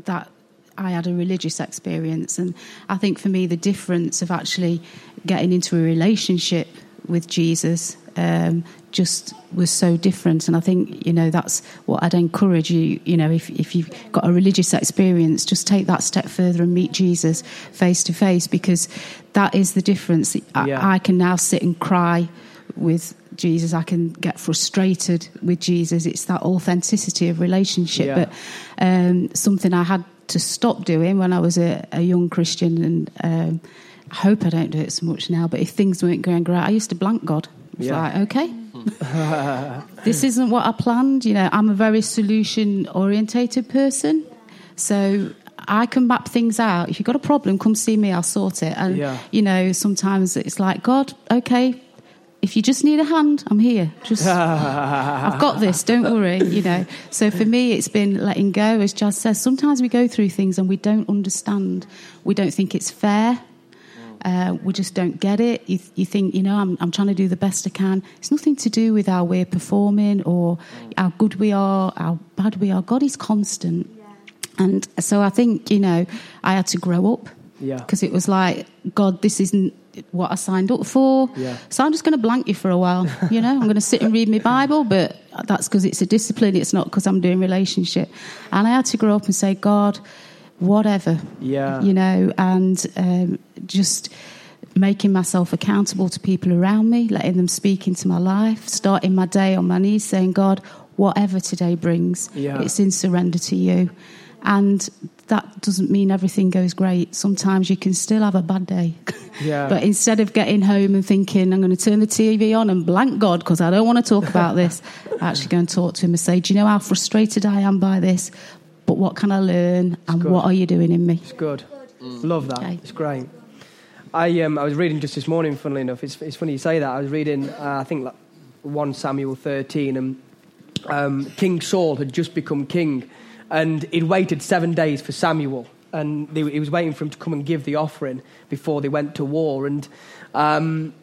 that 0.03 0.29
I 0.77 0.91
had 0.91 1.07
a 1.07 1.13
religious 1.13 1.59
experience, 1.61 2.37
and 2.37 2.53
I 2.89 2.97
think 2.97 3.19
for 3.19 3.29
me 3.29 3.47
the 3.47 3.57
difference 3.57 4.21
of 4.21 4.29
actually 4.31 4.81
getting 5.25 5.53
into 5.53 5.77
a 5.77 5.81
relationship 5.81 6.67
with 7.07 7.27
Jesus 7.27 7.95
um, 8.15 8.63
just 8.91 9.33
was 9.53 9.69
so 9.69 9.97
different. 9.97 10.47
And 10.47 10.55
I 10.55 10.59
think 10.59 11.05
you 11.05 11.13
know 11.13 11.29
that's 11.29 11.65
what 11.85 12.03
I'd 12.03 12.13
encourage 12.13 12.71
you. 12.71 12.99
You 13.05 13.17
know, 13.17 13.31
if 13.31 13.49
if 13.49 13.75
you've 13.75 13.89
got 14.11 14.27
a 14.27 14.31
religious 14.31 14.73
experience, 14.73 15.45
just 15.45 15.67
take 15.67 15.87
that 15.87 16.03
step 16.03 16.25
further 16.25 16.63
and 16.63 16.73
meet 16.73 16.91
Jesus 16.91 17.43
face 17.71 18.03
to 18.03 18.13
face, 18.13 18.47
because 18.47 18.87
that 19.33 19.53
is 19.53 19.73
the 19.73 19.81
difference. 19.81 20.35
I, 20.55 20.67
Yeah. 20.67 20.87
I 20.87 20.99
can 20.99 21.17
now 21.17 21.35
sit 21.35 21.61
and 21.61 21.77
cry 21.79 22.29
with 22.75 23.13
Jesus. 23.35 23.73
I 23.73 23.83
can 23.83 24.09
get 24.09 24.39
frustrated 24.39 25.27
with 25.41 25.59
Jesus. 25.59 26.05
It's 26.05 26.25
that 26.25 26.41
authenticity 26.41 27.29
of 27.29 27.39
relationship. 27.39 28.07
Yeah. 28.07 28.15
But 28.15 28.29
um, 28.79 29.33
something 29.35 29.73
I 29.73 29.83
had 29.83 30.03
to 30.27 30.39
stop 30.39 30.85
doing 30.85 31.19
when 31.19 31.33
I 31.33 31.39
was 31.39 31.57
a, 31.57 31.85
a 31.91 32.01
young 32.01 32.29
Christian, 32.29 32.83
and 32.83 33.11
um, 33.23 33.61
I 34.11 34.15
hope 34.15 34.45
I 34.45 34.49
don't 34.49 34.71
do 34.71 34.79
it 34.79 34.91
so 34.91 35.05
much 35.05 35.29
now. 35.29 35.47
But 35.47 35.59
if 35.59 35.69
things 35.69 36.01
weren't 36.01 36.21
going 36.21 36.43
great, 36.43 36.57
I 36.57 36.69
used 36.69 36.89
to 36.89 36.95
blank 36.95 37.25
God. 37.25 37.47
It's 37.77 37.87
Yeah. 37.87 38.01
like, 38.01 38.15
okay, 38.27 38.53
this 40.03 40.23
isn't 40.23 40.49
what 40.49 40.65
I 40.65 40.71
planned. 40.71 41.25
You 41.25 41.33
know, 41.33 41.49
I'm 41.51 41.69
a 41.69 41.73
very 41.73 42.01
solution 42.01 42.87
orientated 42.89 43.69
person, 43.69 44.23
so. 44.75 45.31
I 45.67 45.87
can 45.87 46.05
map 46.05 46.27
things 46.27 46.59
out. 46.59 46.89
If 46.89 46.99
you've 46.99 47.07
got 47.07 47.15
a 47.15 47.19
problem, 47.27 47.57
come 47.57 47.73
see 47.73 47.97
me. 47.97 48.11
I'll 48.11 48.21
sort 48.21 48.61
it. 48.61 48.75
And 48.77 48.97
Yeah. 48.97 49.17
you 49.31 49.41
know, 49.41 49.71
sometimes 49.71 50.37
it's 50.37 50.59
like, 50.59 50.83
God, 50.83 51.13
okay, 51.31 51.81
if 52.43 52.55
you 52.55 52.61
just 52.61 52.83
need 52.83 52.99
a 52.99 53.03
hand, 53.03 53.43
I'm 53.47 53.57
here. 53.57 53.91
Just, 54.03 54.27
I've 54.27 55.39
got 55.39 55.59
this. 55.61 55.81
Don't 55.81 56.03
worry. 56.03 56.43
You 56.43 56.61
know. 56.61 56.85
So 57.09 57.31
for 57.31 57.45
me, 57.45 57.71
it's 57.71 57.87
been 57.87 58.23
letting 58.23 58.51
go. 58.51 58.79
As 58.81 58.93
Jazz 58.93 59.17
says, 59.17 59.41
sometimes 59.41 59.81
we 59.81 59.89
go 59.89 60.07
through 60.07 60.29
things 60.29 60.59
and 60.59 60.69
we 60.69 60.75
don't 60.77 61.07
understand. 61.09 61.87
We 62.25 62.35
don't 62.35 62.53
think 62.53 62.75
it's 62.75 62.91
fair. 62.91 63.39
Uh, 64.25 64.57
we 64.63 64.73
just 64.73 64.95
don't 64.95 65.19
get 65.19 65.39
it. 65.39 65.61
You, 65.69 65.77
you 65.93 66.05
think, 66.05 66.33
you 66.33 66.41
know, 66.41 66.55
I'm, 66.55 66.77
I'm 66.81 66.89
trying 66.89 67.09
to 67.09 67.13
do 67.13 67.27
the 67.27 67.37
best 67.37 67.67
I 67.67 67.69
can. 67.69 68.01
It's 68.17 68.31
nothing 68.31 68.55
to 68.57 68.69
do 68.71 68.91
with 68.91 69.05
how 69.07 69.23
we're 69.23 69.45
performing 69.45 70.23
or 70.23 70.57
how 70.97 71.09
good 71.19 71.35
we 71.35 71.51
are, 71.51 71.93
how 71.95 72.17
bad 72.35 72.55
we 72.57 72.71
are. 72.71 72.81
God 72.81 73.03
is 73.03 73.15
constant. 73.15 73.87
And 74.57 74.87
so 74.99 75.21
I 75.21 75.29
think, 75.29 75.69
you 75.69 75.79
know, 75.79 76.05
I 76.43 76.53
had 76.53 76.65
to 76.67 76.77
grow 76.77 77.13
up 77.13 77.29
Yeah. 77.59 77.77
because 77.77 78.01
it 78.01 78.11
was 78.11 78.27
like, 78.27 78.65
God, 78.95 79.21
this 79.21 79.39
isn't 79.39 79.73
what 80.11 80.31
I 80.31 80.35
signed 80.35 80.71
up 80.71 80.85
for. 80.87 81.29
Yeah. 81.37 81.55
So 81.69 81.85
I'm 81.85 81.91
just 81.91 82.03
going 82.03 82.13
to 82.13 82.21
blank 82.27 82.47
you 82.47 82.55
for 82.55 82.69
a 82.71 82.77
while. 82.77 83.05
You 83.31 83.41
know, 83.41 83.51
I'm 83.51 83.61
going 83.63 83.75
to 83.75 83.81
sit 83.81 84.01
and 84.01 84.11
read 84.11 84.27
my 84.27 84.39
Bible, 84.39 84.83
but 84.85 85.17
that's 85.47 85.67
because 85.69 85.85
it's 85.85 86.01
a 86.01 86.05
discipline. 86.07 86.55
It's 86.55 86.73
not 86.73 86.85
because 86.85 87.05
I'm 87.05 87.21
doing 87.21 87.39
relationship. 87.39 88.09
And 88.51 88.67
I 88.67 88.71
had 88.71 88.85
to 88.87 88.97
grow 88.97 89.15
up 89.15 89.25
and 89.25 89.35
say, 89.35 89.53
God, 89.55 89.99
whatever. 90.59 91.19
Yeah. 91.39 91.81
You 91.81 91.93
know, 91.93 92.31
and 92.37 92.85
um, 92.95 93.39
just 93.65 94.09
making 94.75 95.11
myself 95.13 95.53
accountable 95.53 96.09
to 96.09 96.19
people 96.19 96.51
around 96.53 96.89
me, 96.89 97.07
letting 97.07 97.37
them 97.37 97.47
speak 97.47 97.87
into 97.87 98.07
my 98.07 98.17
life, 98.17 98.67
starting 98.67 99.15
my 99.15 99.25
day 99.25 99.55
on 99.55 99.67
my 99.67 99.77
knees, 99.77 100.03
saying, 100.03 100.33
God, 100.33 100.59
whatever 100.97 101.39
today 101.39 101.75
brings, 101.75 102.29
Yeah. 102.33 102.61
it's 102.61 102.79
in 102.79 102.91
surrender 102.91 103.39
to 103.39 103.55
you. 103.55 103.89
And 104.43 104.87
that 105.27 105.61
doesn't 105.61 105.89
mean 105.89 106.11
everything 106.11 106.49
goes 106.51 106.73
great. 106.73 107.15
Sometimes 107.15 107.69
you 107.69 107.75
can 107.77 107.93
still 107.93 108.21
have 108.21 108.35
a 108.35 108.41
bad 108.41 108.65
day. 108.65 108.93
Yeah. 109.43 109.67
but 109.67 109.83
instead 109.83 110.21
of 110.21 110.31
getting 110.31 110.61
home 110.61 110.95
and 110.95 111.05
thinking, 111.05 111.51
I'm 111.51 111.59
going 111.59 111.75
to 111.75 111.75
turn 111.75 111.99
the 111.99 112.07
TV 112.07 112.57
on 112.57 112.69
and 112.69 112.85
blank 112.85 113.19
God 113.19 113.39
because 113.41 113.59
I 113.59 113.69
don't 113.69 113.85
want 113.85 113.97
to 113.97 114.09
talk 114.09 114.29
about 114.29 114.55
this, 114.55 114.81
I 115.21 115.27
actually 115.27 115.47
go 115.47 115.57
and 115.57 115.67
talk 115.67 115.95
to 115.95 116.05
him 116.05 116.11
and 116.11 116.19
say, 116.21 116.39
Do 116.39 116.53
you 116.53 116.59
know 116.61 116.65
how 116.65 116.79
frustrated 116.79 117.45
I 117.45 117.59
am 117.59 117.77
by 117.77 117.99
this? 117.99 118.31
But 118.85 118.97
what 118.97 119.15
can 119.15 119.31
I 119.31 119.39
learn? 119.39 119.97
And 120.07 120.21
good. 120.21 120.31
what 120.31 120.45
are 120.45 120.53
you 120.53 120.65
doing 120.65 120.91
in 120.91 121.05
me? 121.05 121.19
It's 121.21 121.31
good. 121.31 121.63
Love 122.01 122.47
that. 122.47 122.59
Okay. 122.59 122.79
It's 122.81 122.91
great. 122.91 123.27
I 124.13 124.41
um, 124.41 124.57
I 124.57 124.63
was 124.63 124.75
reading 124.75 124.99
just 124.99 125.15
this 125.15 125.27
morning. 125.27 125.55
Funnily 125.55 125.81
enough, 125.81 126.03
it's 126.03 126.21
it's 126.21 126.35
funny 126.35 126.53
you 126.53 126.57
say 126.57 126.79
that. 126.79 126.89
I 126.89 127.01
was 127.01 127.11
reading. 127.11 127.49
Uh, 127.49 127.79
I 127.81 127.83
think 127.83 128.05
like 128.05 128.15
one 128.61 128.93
Samuel 128.93 129.35
thirteen, 129.35 129.97
and 129.97 130.21
um, 130.85 131.25
King 131.31 131.61
Saul 131.61 131.95
had 131.95 132.13
just 132.13 132.33
become 132.33 132.65
king, 132.65 133.09
and 133.49 133.83
he'd 133.91 134.03
waited 134.03 134.41
seven 134.41 134.73
days 134.73 135.01
for 135.01 135.11
Samuel, 135.11 135.67
and 135.91 136.29
they, 136.29 136.43
he 136.43 136.59
was 136.59 136.71
waiting 136.71 136.93
for 136.93 137.03
him 137.05 137.09
to 137.09 137.17
come 137.17 137.33
and 137.33 137.45
give 137.45 137.65
the 137.65 137.75
offering 137.75 138.21
before 138.49 138.81
they 138.81 138.89
went 138.89 139.15
to 139.15 139.25
war, 139.25 139.67
and. 139.67 139.87
Um, 140.33 140.93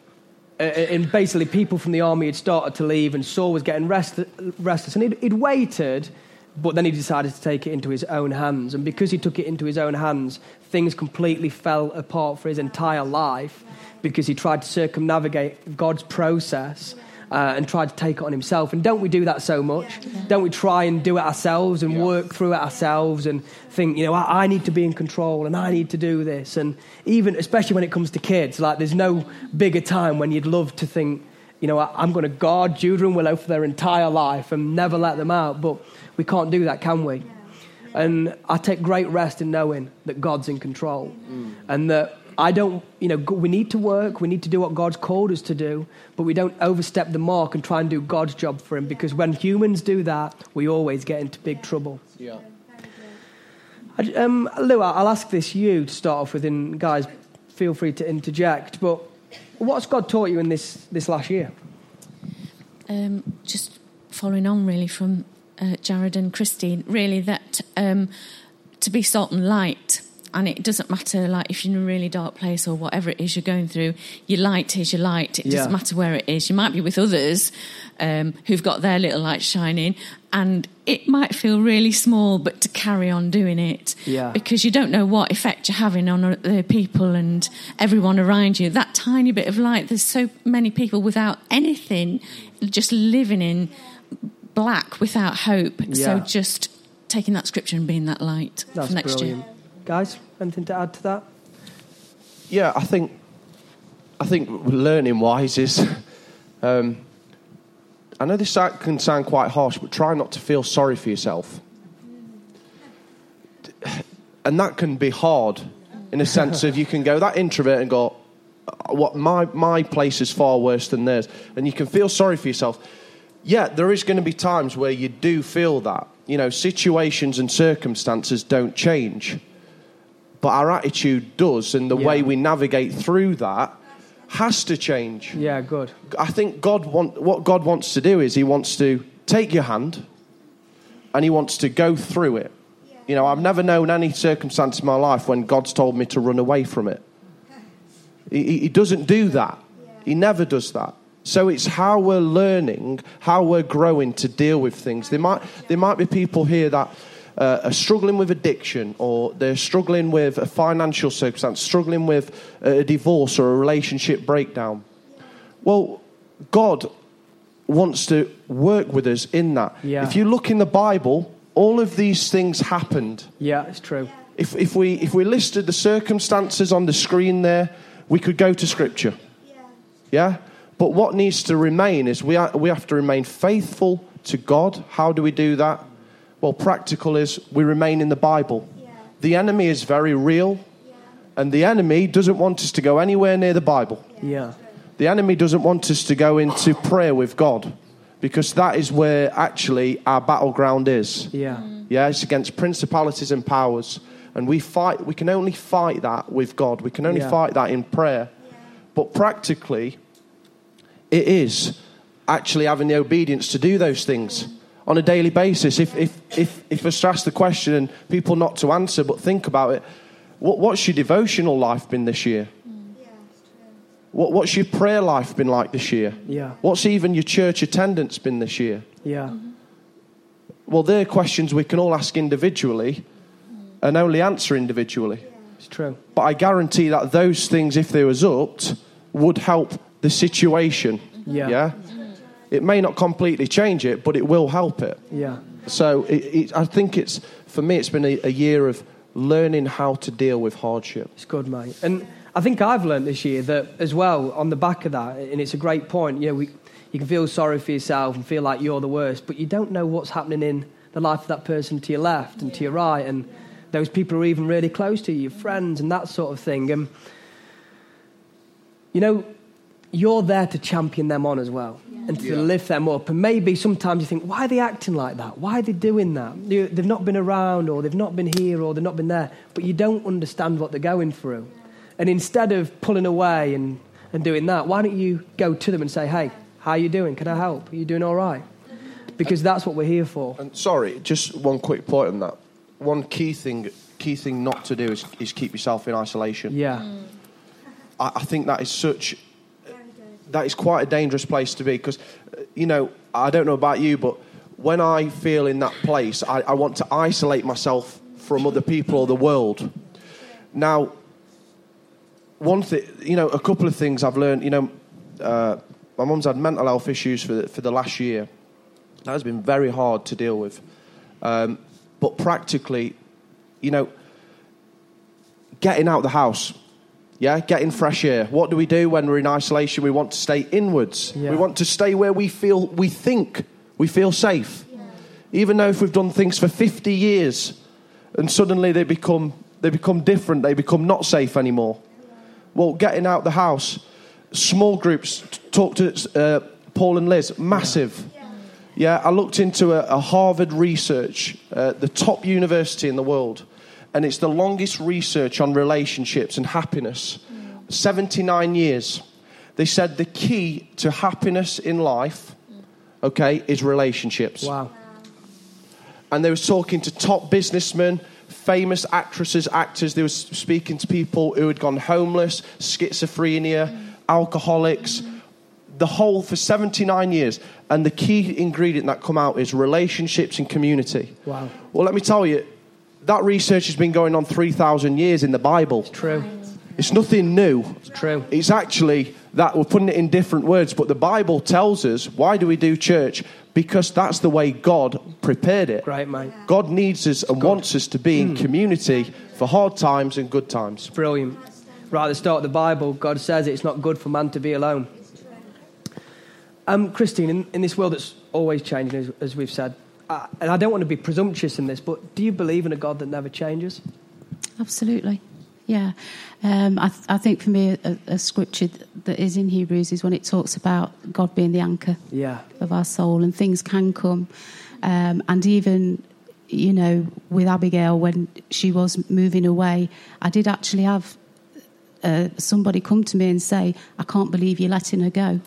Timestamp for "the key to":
359.97-360.89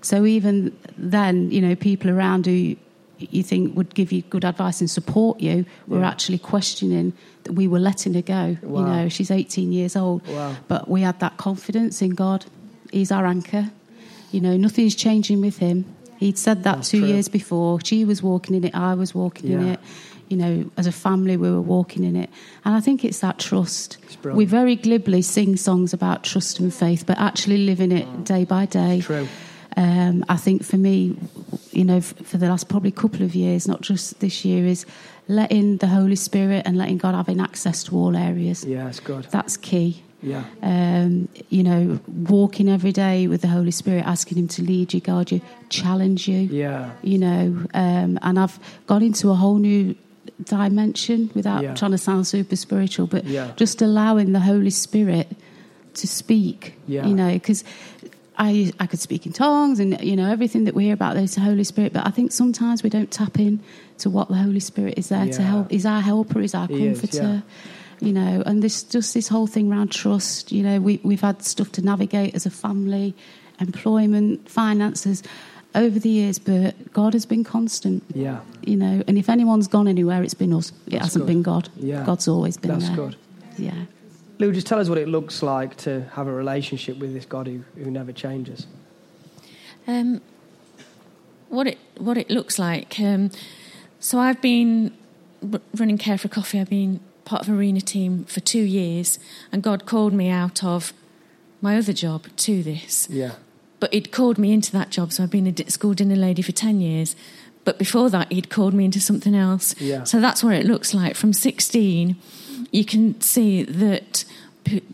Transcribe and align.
So 0.00 0.24
even 0.24 0.74
then, 0.96 1.50
you 1.50 1.60
know, 1.60 1.74
people 1.76 2.10
around 2.10 2.46
who 2.46 2.76
you 3.18 3.42
think 3.42 3.76
would 3.76 3.94
give 3.94 4.12
you 4.12 4.22
good 4.22 4.44
advice 4.44 4.80
and 4.80 4.90
support 4.90 5.40
you 5.40 5.64
were 5.86 6.00
Yeah. 6.00 6.08
actually 6.08 6.38
questioning 6.38 7.12
that 7.44 7.52
we 7.52 7.68
were 7.68 7.78
letting 7.78 8.14
her 8.14 8.22
go. 8.22 8.56
Wow. 8.62 8.80
You 8.80 8.86
know, 8.86 9.08
she's 9.08 9.30
18 9.30 9.72
years 9.72 9.96
old. 9.96 10.26
Wow. 10.26 10.56
But 10.68 10.88
we 10.88 11.02
had 11.02 11.20
that 11.20 11.36
confidence 11.36 12.02
in 12.02 12.10
God. 12.10 12.44
He's 12.92 13.12
our 13.12 13.26
anchor. 13.26 13.70
You 14.32 14.40
know, 14.40 14.56
nothing's 14.56 14.94
changing 14.94 15.40
with 15.40 15.58
him. 15.58 15.84
He'd 16.18 16.38
said 16.38 16.64
that 16.64 16.76
That's 16.76 16.90
two 16.90 17.00
true. 17.00 17.08
years 17.08 17.28
before. 17.28 17.80
She 17.84 18.04
was 18.04 18.22
walking 18.22 18.56
in 18.56 18.64
it, 18.64 18.74
I 18.74 18.94
was 18.94 19.14
walking 19.14 19.50
in 19.52 19.68
it. 19.68 19.80
You 20.28 20.38
know, 20.38 20.70
as 20.78 20.86
a 20.86 20.92
family, 20.92 21.36
we 21.36 21.50
were 21.50 21.60
walking 21.60 22.02
in 22.02 22.16
it. 22.16 22.30
And 22.64 22.74
I 22.74 22.80
think 22.80 23.04
it's 23.04 23.18
that 23.20 23.38
trust. 23.38 23.98
It's. 24.04 24.16
We 24.24 24.46
very 24.46 24.74
glibly 24.74 25.20
sing 25.22 25.56
songs 25.56 25.92
about 25.92 26.24
trust 26.24 26.58
and 26.60 26.72
faith, 26.72 27.04
but 27.06 27.18
actually 27.18 27.58
living 27.58 27.92
it 27.92 28.24
day 28.24 28.44
by 28.44 28.64
day. 28.66 29.00
True. 29.02 29.28
Um, 29.76 30.24
I 30.28 30.36
think 30.36 30.64
for 30.64 30.76
me, 30.76 31.16
you 31.72 31.84
know, 31.84 32.00
for 32.00 32.38
the 32.38 32.46
last 32.48 32.68
probably 32.68 32.92
couple 32.92 33.22
of 33.22 33.34
years, 33.34 33.66
not 33.66 33.80
just 33.80 34.20
this 34.20 34.44
year, 34.44 34.66
is 34.66 34.86
letting 35.28 35.78
the 35.78 35.88
Holy 35.88 36.16
Spirit 36.16 36.62
and 36.66 36.76
letting 36.76 36.98
God 36.98 37.14
having 37.14 37.40
access 37.40 37.82
to 37.84 37.96
all 37.96 38.16
areas. 38.16 38.64
Yeah, 38.64 38.88
it's 38.88 39.00
good. 39.00 39.24
That's 39.30 39.56
key. 39.56 40.02
Yeah. 40.22 40.44
Um, 40.62 41.28
you 41.50 41.62
know, 41.62 42.00
walking 42.06 42.68
every 42.68 42.92
day 42.92 43.26
with 43.26 43.42
the 43.42 43.48
Holy 43.48 43.70
Spirit, 43.72 44.06
asking 44.06 44.38
Him 44.38 44.48
to 44.48 44.62
lead 44.62 44.94
you, 44.94 45.00
guide 45.00 45.30
you, 45.32 45.40
challenge 45.68 46.28
you. 46.28 46.38
Yeah. 46.38 46.92
You 47.02 47.18
know, 47.18 47.66
um, 47.74 48.18
and 48.22 48.38
I've 48.38 48.58
gone 48.86 49.02
into 49.02 49.30
a 49.30 49.34
whole 49.34 49.58
new 49.58 49.94
dimension 50.42 51.30
without 51.34 51.62
Yeah. 51.62 51.74
trying 51.74 51.90
to 51.92 51.98
sound 51.98 52.26
super 52.26 52.56
spiritual, 52.56 53.06
but 53.06 53.26
Yeah. 53.26 53.52
just 53.56 53.82
allowing 53.82 54.32
the 54.32 54.40
Holy 54.40 54.70
Spirit 54.70 55.36
to 55.94 56.06
speak. 56.06 56.74
Yeah. 56.88 57.06
You 57.06 57.14
know, 57.14 57.32
because 57.32 57.62
I 58.36 58.72
I 58.80 58.86
could 58.86 59.00
speak 59.00 59.26
in 59.26 59.32
tongues 59.32 59.78
and 59.80 60.00
you 60.00 60.16
know 60.16 60.30
everything 60.30 60.64
that 60.64 60.74
we 60.74 60.84
hear 60.84 60.94
about 60.94 61.14
there's 61.14 61.34
the 61.34 61.40
Holy 61.40 61.64
Spirit, 61.64 61.92
but 61.92 62.06
I 62.06 62.10
think 62.10 62.32
sometimes 62.32 62.82
we 62.82 62.90
don't 62.90 63.10
tap 63.10 63.38
in 63.38 63.60
to 63.98 64.10
what 64.10 64.28
the 64.28 64.34
Holy 64.34 64.60
Spirit 64.60 64.94
is 64.98 65.08
there 65.08 65.26
to 65.26 65.42
help. 65.42 65.72
Is 65.72 65.86
our 65.86 66.00
helper, 66.00 66.40
is 66.40 66.54
our 66.54 66.66
He 66.66 66.86
is, 66.86 67.00
comforter. 67.00 67.42
You 68.00 68.12
know, 68.12 68.42
and 68.44 68.62
this 68.62 68.82
just 68.82 69.14
this 69.14 69.28
whole 69.28 69.46
thing 69.46 69.70
around 69.70 69.92
trust. 69.92 70.50
You 70.50 70.62
know, 70.62 70.80
we 70.80 71.00
we've 71.04 71.20
had 71.20 71.42
stuff 71.42 71.70
to 71.72 71.82
navigate 71.82 72.34
as 72.34 72.44
a 72.44 72.50
family, 72.50 73.14
employment, 73.60 74.48
finances, 74.48 75.22
over 75.74 75.98
the 75.98 76.08
years, 76.08 76.38
but 76.38 76.92
God 76.92 77.12
has 77.14 77.26
been 77.26 77.44
constant. 77.44 78.02
Yeah. 78.14 78.40
You 78.62 78.76
know, 78.76 79.02
and 79.06 79.18
if 79.18 79.28
anyone's 79.28 79.68
gone 79.68 79.88
anywhere, 79.88 80.22
it's 80.22 80.34
been 80.34 80.52
us. 80.52 80.70
It 80.86 80.90
That's 80.90 81.04
hasn't 81.04 81.26
good. 81.26 81.32
been 81.32 81.42
God. 81.42 81.68
Yeah. 81.76 82.04
God's 82.04 82.28
always 82.28 82.56
been 82.56 82.72
That's 82.72 82.86
there. 82.88 82.96
good. 82.96 83.16
Yeah. 83.58 83.84
Lou, 84.38 84.52
just 84.52 84.66
tell 84.66 84.80
us 84.80 84.88
what 84.88 84.98
it 84.98 85.08
looks 85.08 85.42
like 85.42 85.76
to 85.78 86.04
have 86.14 86.26
a 86.26 86.32
relationship 86.32 86.98
with 86.98 87.14
this 87.14 87.24
God 87.24 87.46
who, 87.46 87.62
who 87.76 87.90
never 87.90 88.12
changes. 88.12 88.66
Um, 89.86 90.20
what 91.48 91.66
it 91.66 91.78
what 91.98 92.16
it 92.16 92.30
looks 92.30 92.58
like. 92.58 92.98
Um, 92.98 93.30
so 94.00 94.18
I've 94.18 94.40
been 94.40 94.92
running 95.74 95.98
Care 95.98 96.18
for 96.18 96.28
Coffee. 96.28 96.58
I've 96.60 96.70
been 96.70 97.00
part 97.24 97.42
of 97.42 97.50
Arena 97.50 97.80
team 97.80 98.24
for 98.24 98.40
two 98.40 98.62
years, 98.62 99.18
and 99.52 99.62
God 99.62 99.86
called 99.86 100.12
me 100.12 100.28
out 100.28 100.64
of 100.64 100.92
my 101.60 101.76
other 101.76 101.92
job 101.92 102.26
to 102.36 102.62
this. 102.62 103.08
Yeah. 103.08 103.32
But 103.80 103.92
He'd 103.92 104.12
called 104.12 104.38
me 104.38 104.52
into 104.52 104.72
that 104.72 104.90
job. 104.90 105.12
So 105.12 105.22
I've 105.22 105.30
been 105.30 105.46
a 105.46 105.70
school 105.70 105.94
dinner 105.94 106.16
lady 106.16 106.42
for 106.42 106.52
ten 106.52 106.80
years. 106.80 107.14
But 107.64 107.78
before 107.78 108.10
that, 108.10 108.30
He'd 108.32 108.50
called 108.50 108.74
me 108.74 108.84
into 108.84 109.00
something 109.00 109.34
else. 109.34 109.78
Yeah. 109.80 110.04
So 110.04 110.20
that's 110.20 110.42
what 110.42 110.54
it 110.54 110.66
looks 110.66 110.92
like. 110.92 111.14
From 111.14 111.32
sixteen, 111.32 112.16
you 112.74 112.84
can 112.84 113.20
see 113.20 113.62
that. 113.62 114.24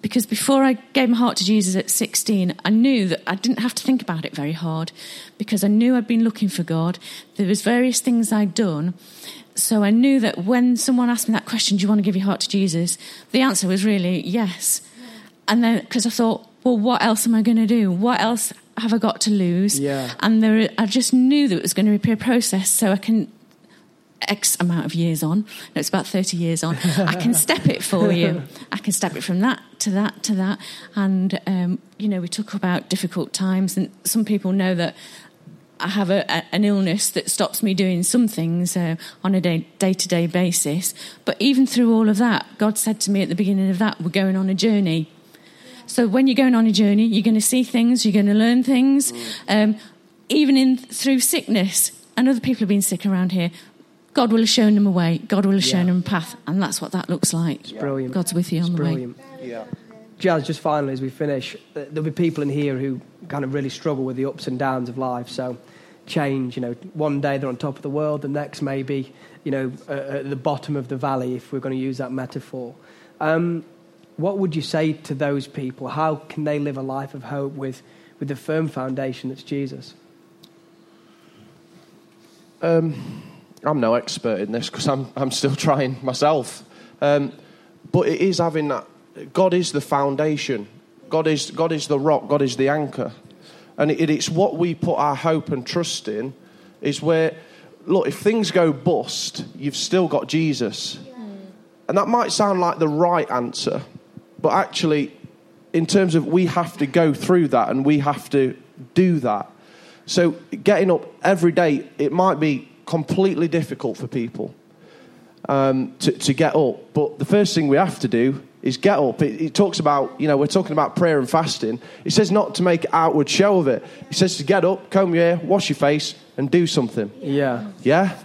Because 0.02 0.26
before 0.26 0.64
I 0.64 0.72
gave 0.94 1.10
my 1.10 1.16
heart 1.16 1.36
to 1.36 1.44
Jesus 1.44 1.76
at 1.76 1.90
16, 1.90 2.54
I 2.64 2.70
knew 2.70 3.06
that 3.06 3.22
I 3.24 3.36
didn't 3.36 3.60
have 3.60 3.72
to 3.76 3.84
think 3.84 4.02
about 4.02 4.24
it 4.24 4.34
very 4.34 4.50
hard 4.50 4.90
because 5.38 5.62
I 5.62 5.68
knew 5.68 5.96
I'd 5.96 6.08
been 6.08 6.24
looking 6.24 6.48
for 6.48 6.64
God. 6.64 6.98
There 7.36 7.46
was 7.46 7.62
various 7.62 8.00
things 8.00 8.32
I'd 8.32 8.52
done. 8.52 8.94
So 9.54 9.84
I 9.84 9.90
knew 9.90 10.18
that 10.20 10.38
when 10.38 10.76
someone 10.76 11.08
asked 11.08 11.28
me 11.28 11.34
that 11.34 11.46
question, 11.46 11.76
do 11.76 11.82
you 11.82 11.88
want 11.88 12.00
to 12.00 12.02
give 12.02 12.16
your 12.16 12.24
heart 12.24 12.40
to 12.40 12.48
Jesus? 12.48 12.98
The 13.30 13.42
answer 13.42 13.68
was 13.68 13.84
really 13.84 14.26
yes. 14.26 14.82
And 15.46 15.62
then, 15.62 15.80
because 15.82 16.04
I 16.04 16.10
thought, 16.10 16.48
well, 16.64 16.76
what 16.76 17.00
else 17.00 17.24
am 17.24 17.36
I 17.36 17.42
going 17.42 17.56
to 17.58 17.66
do? 17.66 17.92
What 17.92 18.20
else 18.20 18.52
have 18.76 18.92
I 18.92 18.98
got 18.98 19.20
to 19.22 19.30
lose? 19.30 19.78
Yeah. 19.78 20.10
And 20.18 20.42
there, 20.42 20.68
I 20.78 20.86
just 20.86 21.12
knew 21.12 21.46
that 21.46 21.56
it 21.56 21.62
was 21.62 21.74
going 21.74 21.86
to 21.86 21.96
be 21.96 22.10
a 22.10 22.16
process 22.16 22.70
so 22.70 22.90
I 22.90 22.96
can 22.96 23.30
X 24.28 24.56
amount 24.60 24.86
of 24.86 24.94
years 24.94 25.22
on, 25.22 25.40
no, 25.74 25.80
it's 25.80 25.88
about 25.88 26.06
30 26.06 26.36
years 26.36 26.62
on, 26.62 26.76
I 26.98 27.14
can 27.14 27.34
step 27.46 27.66
it 27.66 27.82
for 27.82 28.12
you. 28.12 28.42
I 28.70 28.78
can 28.78 28.92
step 28.92 29.16
it 29.16 29.22
from 29.22 29.40
that 29.40 29.62
to 29.80 29.90
that 29.90 30.22
to 30.24 30.34
that. 30.34 30.58
And, 30.94 31.40
um, 31.46 31.78
you 31.98 32.08
know, 32.08 32.20
we 32.20 32.28
talk 32.28 32.54
about 32.54 32.88
difficult 32.88 33.32
times, 33.32 33.76
and 33.76 33.90
some 34.04 34.24
people 34.24 34.52
know 34.52 34.74
that 34.74 34.94
I 35.80 35.88
have 35.88 36.10
a, 36.10 36.24
a, 36.28 36.44
an 36.52 36.64
illness 36.64 37.10
that 37.10 37.30
stops 37.30 37.62
me 37.62 37.74
doing 37.74 38.02
some 38.02 38.28
things 38.28 38.76
uh, 38.76 38.96
on 39.24 39.34
a 39.34 39.40
day 39.40 39.94
to 39.94 40.08
day 40.08 40.26
basis. 40.26 40.94
But 41.24 41.36
even 41.40 41.66
through 41.66 41.94
all 41.94 42.08
of 42.08 42.18
that, 42.18 42.46
God 42.58 42.78
said 42.78 43.00
to 43.02 43.10
me 43.10 43.22
at 43.22 43.28
the 43.28 43.34
beginning 43.34 43.70
of 43.70 43.78
that, 43.78 44.00
we're 44.00 44.10
going 44.10 44.36
on 44.36 44.48
a 44.48 44.54
journey. 44.54 45.10
So 45.86 46.06
when 46.06 46.26
you're 46.26 46.36
going 46.36 46.54
on 46.54 46.66
a 46.66 46.72
journey, 46.72 47.04
you're 47.04 47.24
going 47.24 47.34
to 47.34 47.40
see 47.40 47.64
things, 47.64 48.04
you're 48.04 48.12
going 48.12 48.26
to 48.26 48.34
learn 48.34 48.62
things, 48.62 49.12
um, 49.48 49.76
even 50.28 50.56
in 50.56 50.76
through 50.76 51.20
sickness. 51.20 51.92
And 52.16 52.28
other 52.28 52.40
people 52.40 52.60
have 52.60 52.68
been 52.68 52.82
sick 52.82 53.06
around 53.06 53.32
here. 53.32 53.50
God 54.20 54.32
will 54.32 54.40
have 54.40 54.50
shown 54.50 54.74
them 54.74 54.86
a 54.86 54.90
way. 54.90 55.16
God 55.28 55.46
will 55.46 55.54
have 55.54 55.64
shown 55.64 55.86
Yeah. 55.86 55.94
them 55.94 56.00
a 56.00 56.02
path, 56.02 56.36
and 56.46 56.62
that's 56.62 56.78
what 56.82 56.92
that 56.92 57.08
looks 57.08 57.32
like. 57.32 57.60
It's 57.60 57.72
brilliant. 57.72 58.12
God's 58.12 58.34
with 58.34 58.52
you 58.52 58.58
It's 58.58 58.68
on 58.68 58.76
the 58.76 58.82
way. 58.82 58.88
brilliant. 58.90 59.16
Yeah. 59.42 59.64
Jazz, 60.18 60.46
just 60.46 60.60
finally 60.60 60.92
as 60.92 61.00
we 61.00 61.08
finish, 61.08 61.56
uh, 61.74 61.86
there'll 61.90 62.02
be 62.02 62.10
people 62.10 62.42
in 62.42 62.50
here 62.50 62.76
who 62.76 63.00
kind 63.28 63.44
of 63.44 63.54
really 63.54 63.70
struggle 63.70 64.04
with 64.04 64.16
the 64.16 64.26
ups 64.26 64.46
and 64.46 64.58
downs 64.58 64.90
of 64.90 64.98
life. 64.98 65.30
So, 65.30 65.56
change, 66.04 66.54
you 66.54 66.60
know, 66.60 66.74
one 66.92 67.22
day 67.22 67.38
they're 67.38 67.48
on 67.48 67.56
top 67.56 67.76
of 67.76 67.82
the 67.82 67.88
world, 67.88 68.20
the 68.20 68.28
next 68.28 68.60
maybe, 68.60 69.14
you 69.42 69.50
know, 69.52 69.72
uh, 69.88 69.92
at 70.18 70.28
the 70.28 70.36
bottom 70.36 70.76
of 70.76 70.88
the 70.88 70.96
valley, 70.96 71.34
if 71.34 71.50
we're 71.50 71.58
going 71.60 71.74
to 71.74 71.80
use 71.82 71.96
that 71.96 72.12
metaphor. 72.12 72.74
Um, 73.22 73.64
what 74.18 74.36
would 74.36 74.54
you 74.54 74.60
say 74.60 74.92
to 74.92 75.14
those 75.14 75.46
people? 75.46 75.88
How 75.88 76.16
can 76.16 76.44
they 76.44 76.58
live 76.58 76.76
a 76.76 76.82
life 76.82 77.14
of 77.14 77.22
hope 77.22 77.54
with, 77.54 77.80
with 78.18 78.28
the 78.28 78.36
firm 78.36 78.68
foundation 78.68 79.30
that's 79.30 79.42
Jesus? 79.42 79.94
Um, 82.60 83.22
I'm 83.64 83.80
no 83.80 83.94
expert 83.94 84.40
in 84.40 84.52
this 84.52 84.70
because 84.70 84.88
I'm, 84.88 85.08
I'm 85.16 85.30
still 85.30 85.54
trying 85.54 85.98
myself. 86.02 86.64
Um, 87.00 87.32
but 87.92 88.08
it 88.08 88.20
is 88.20 88.38
having 88.38 88.68
that. 88.68 88.86
God 89.32 89.54
is 89.54 89.72
the 89.72 89.80
foundation. 89.80 90.68
God 91.08 91.26
is, 91.26 91.50
God 91.50 91.72
is 91.72 91.88
the 91.88 91.98
rock. 91.98 92.28
God 92.28 92.42
is 92.42 92.56
the 92.56 92.68
anchor. 92.68 93.12
And 93.76 93.90
it, 93.90 94.10
it's 94.10 94.28
what 94.28 94.56
we 94.56 94.74
put 94.74 94.96
our 94.96 95.14
hope 95.14 95.50
and 95.50 95.66
trust 95.66 96.08
in 96.08 96.34
is 96.80 97.02
where, 97.02 97.34
look, 97.86 98.06
if 98.06 98.18
things 98.18 98.50
go 98.50 98.72
bust, 98.72 99.44
you've 99.56 99.76
still 99.76 100.08
got 100.08 100.28
Jesus. 100.28 100.98
And 101.88 101.98
that 101.98 102.06
might 102.06 102.30
sound 102.30 102.60
like 102.60 102.78
the 102.78 102.86
right 102.86 103.28
answer, 103.30 103.82
but 104.40 104.52
actually, 104.52 105.12
in 105.72 105.86
terms 105.86 106.14
of 106.14 106.24
we 106.24 106.46
have 106.46 106.76
to 106.78 106.86
go 106.86 107.12
through 107.12 107.48
that 107.48 107.68
and 107.68 107.84
we 107.84 107.98
have 107.98 108.30
to 108.30 108.56
do 108.94 109.18
that. 109.20 109.50
So, 110.06 110.32
getting 110.62 110.92
up 110.92 111.06
every 111.24 111.50
day, 111.50 111.88
it 111.98 112.12
might 112.12 112.38
be 112.38 112.69
completely 112.96 113.48
difficult 113.48 113.96
for 113.96 114.08
people. 114.08 114.54
um, 115.48 115.94
to, 116.00 116.12
to 116.12 116.32
get 116.34 116.54
up. 116.54 116.92
But 116.92 117.18
the 117.18 117.24
first 117.24 117.54
thing 117.54 117.68
we 117.68 117.76
have 117.76 117.98
to 118.00 118.08
do 118.08 118.42
is 118.62 118.76
get 118.76 118.98
up. 118.98 119.22
It, 119.22 119.40
it, 119.40 119.54
talks 119.54 119.78
about, 119.80 120.20
you 120.20 120.28
know, 120.28 120.36
we're 120.36 120.46
talking 120.46 120.72
about 120.72 120.96
prayer 120.96 121.18
and 121.18 121.28
fasting. 121.28 121.80
It 122.04 122.12
says 122.12 122.30
not 122.30 122.54
to 122.56 122.62
make 122.62 122.84
outward 122.92 123.28
show 123.28 123.58
of 123.58 123.66
it. 123.68 123.82
It 124.10 124.16
says 124.16 124.36
to 124.36 124.44
get 124.44 124.64
up, 124.64 124.90
comb 124.90 125.14
your 125.14 125.24
hair, 125.24 125.40
wash 125.42 125.68
your 125.68 125.76
face, 125.76 126.14
and 126.36 126.50
do 126.50 126.66
something. 126.66 127.10
Yeah. 127.20 127.72
Yeah? 127.82 128.16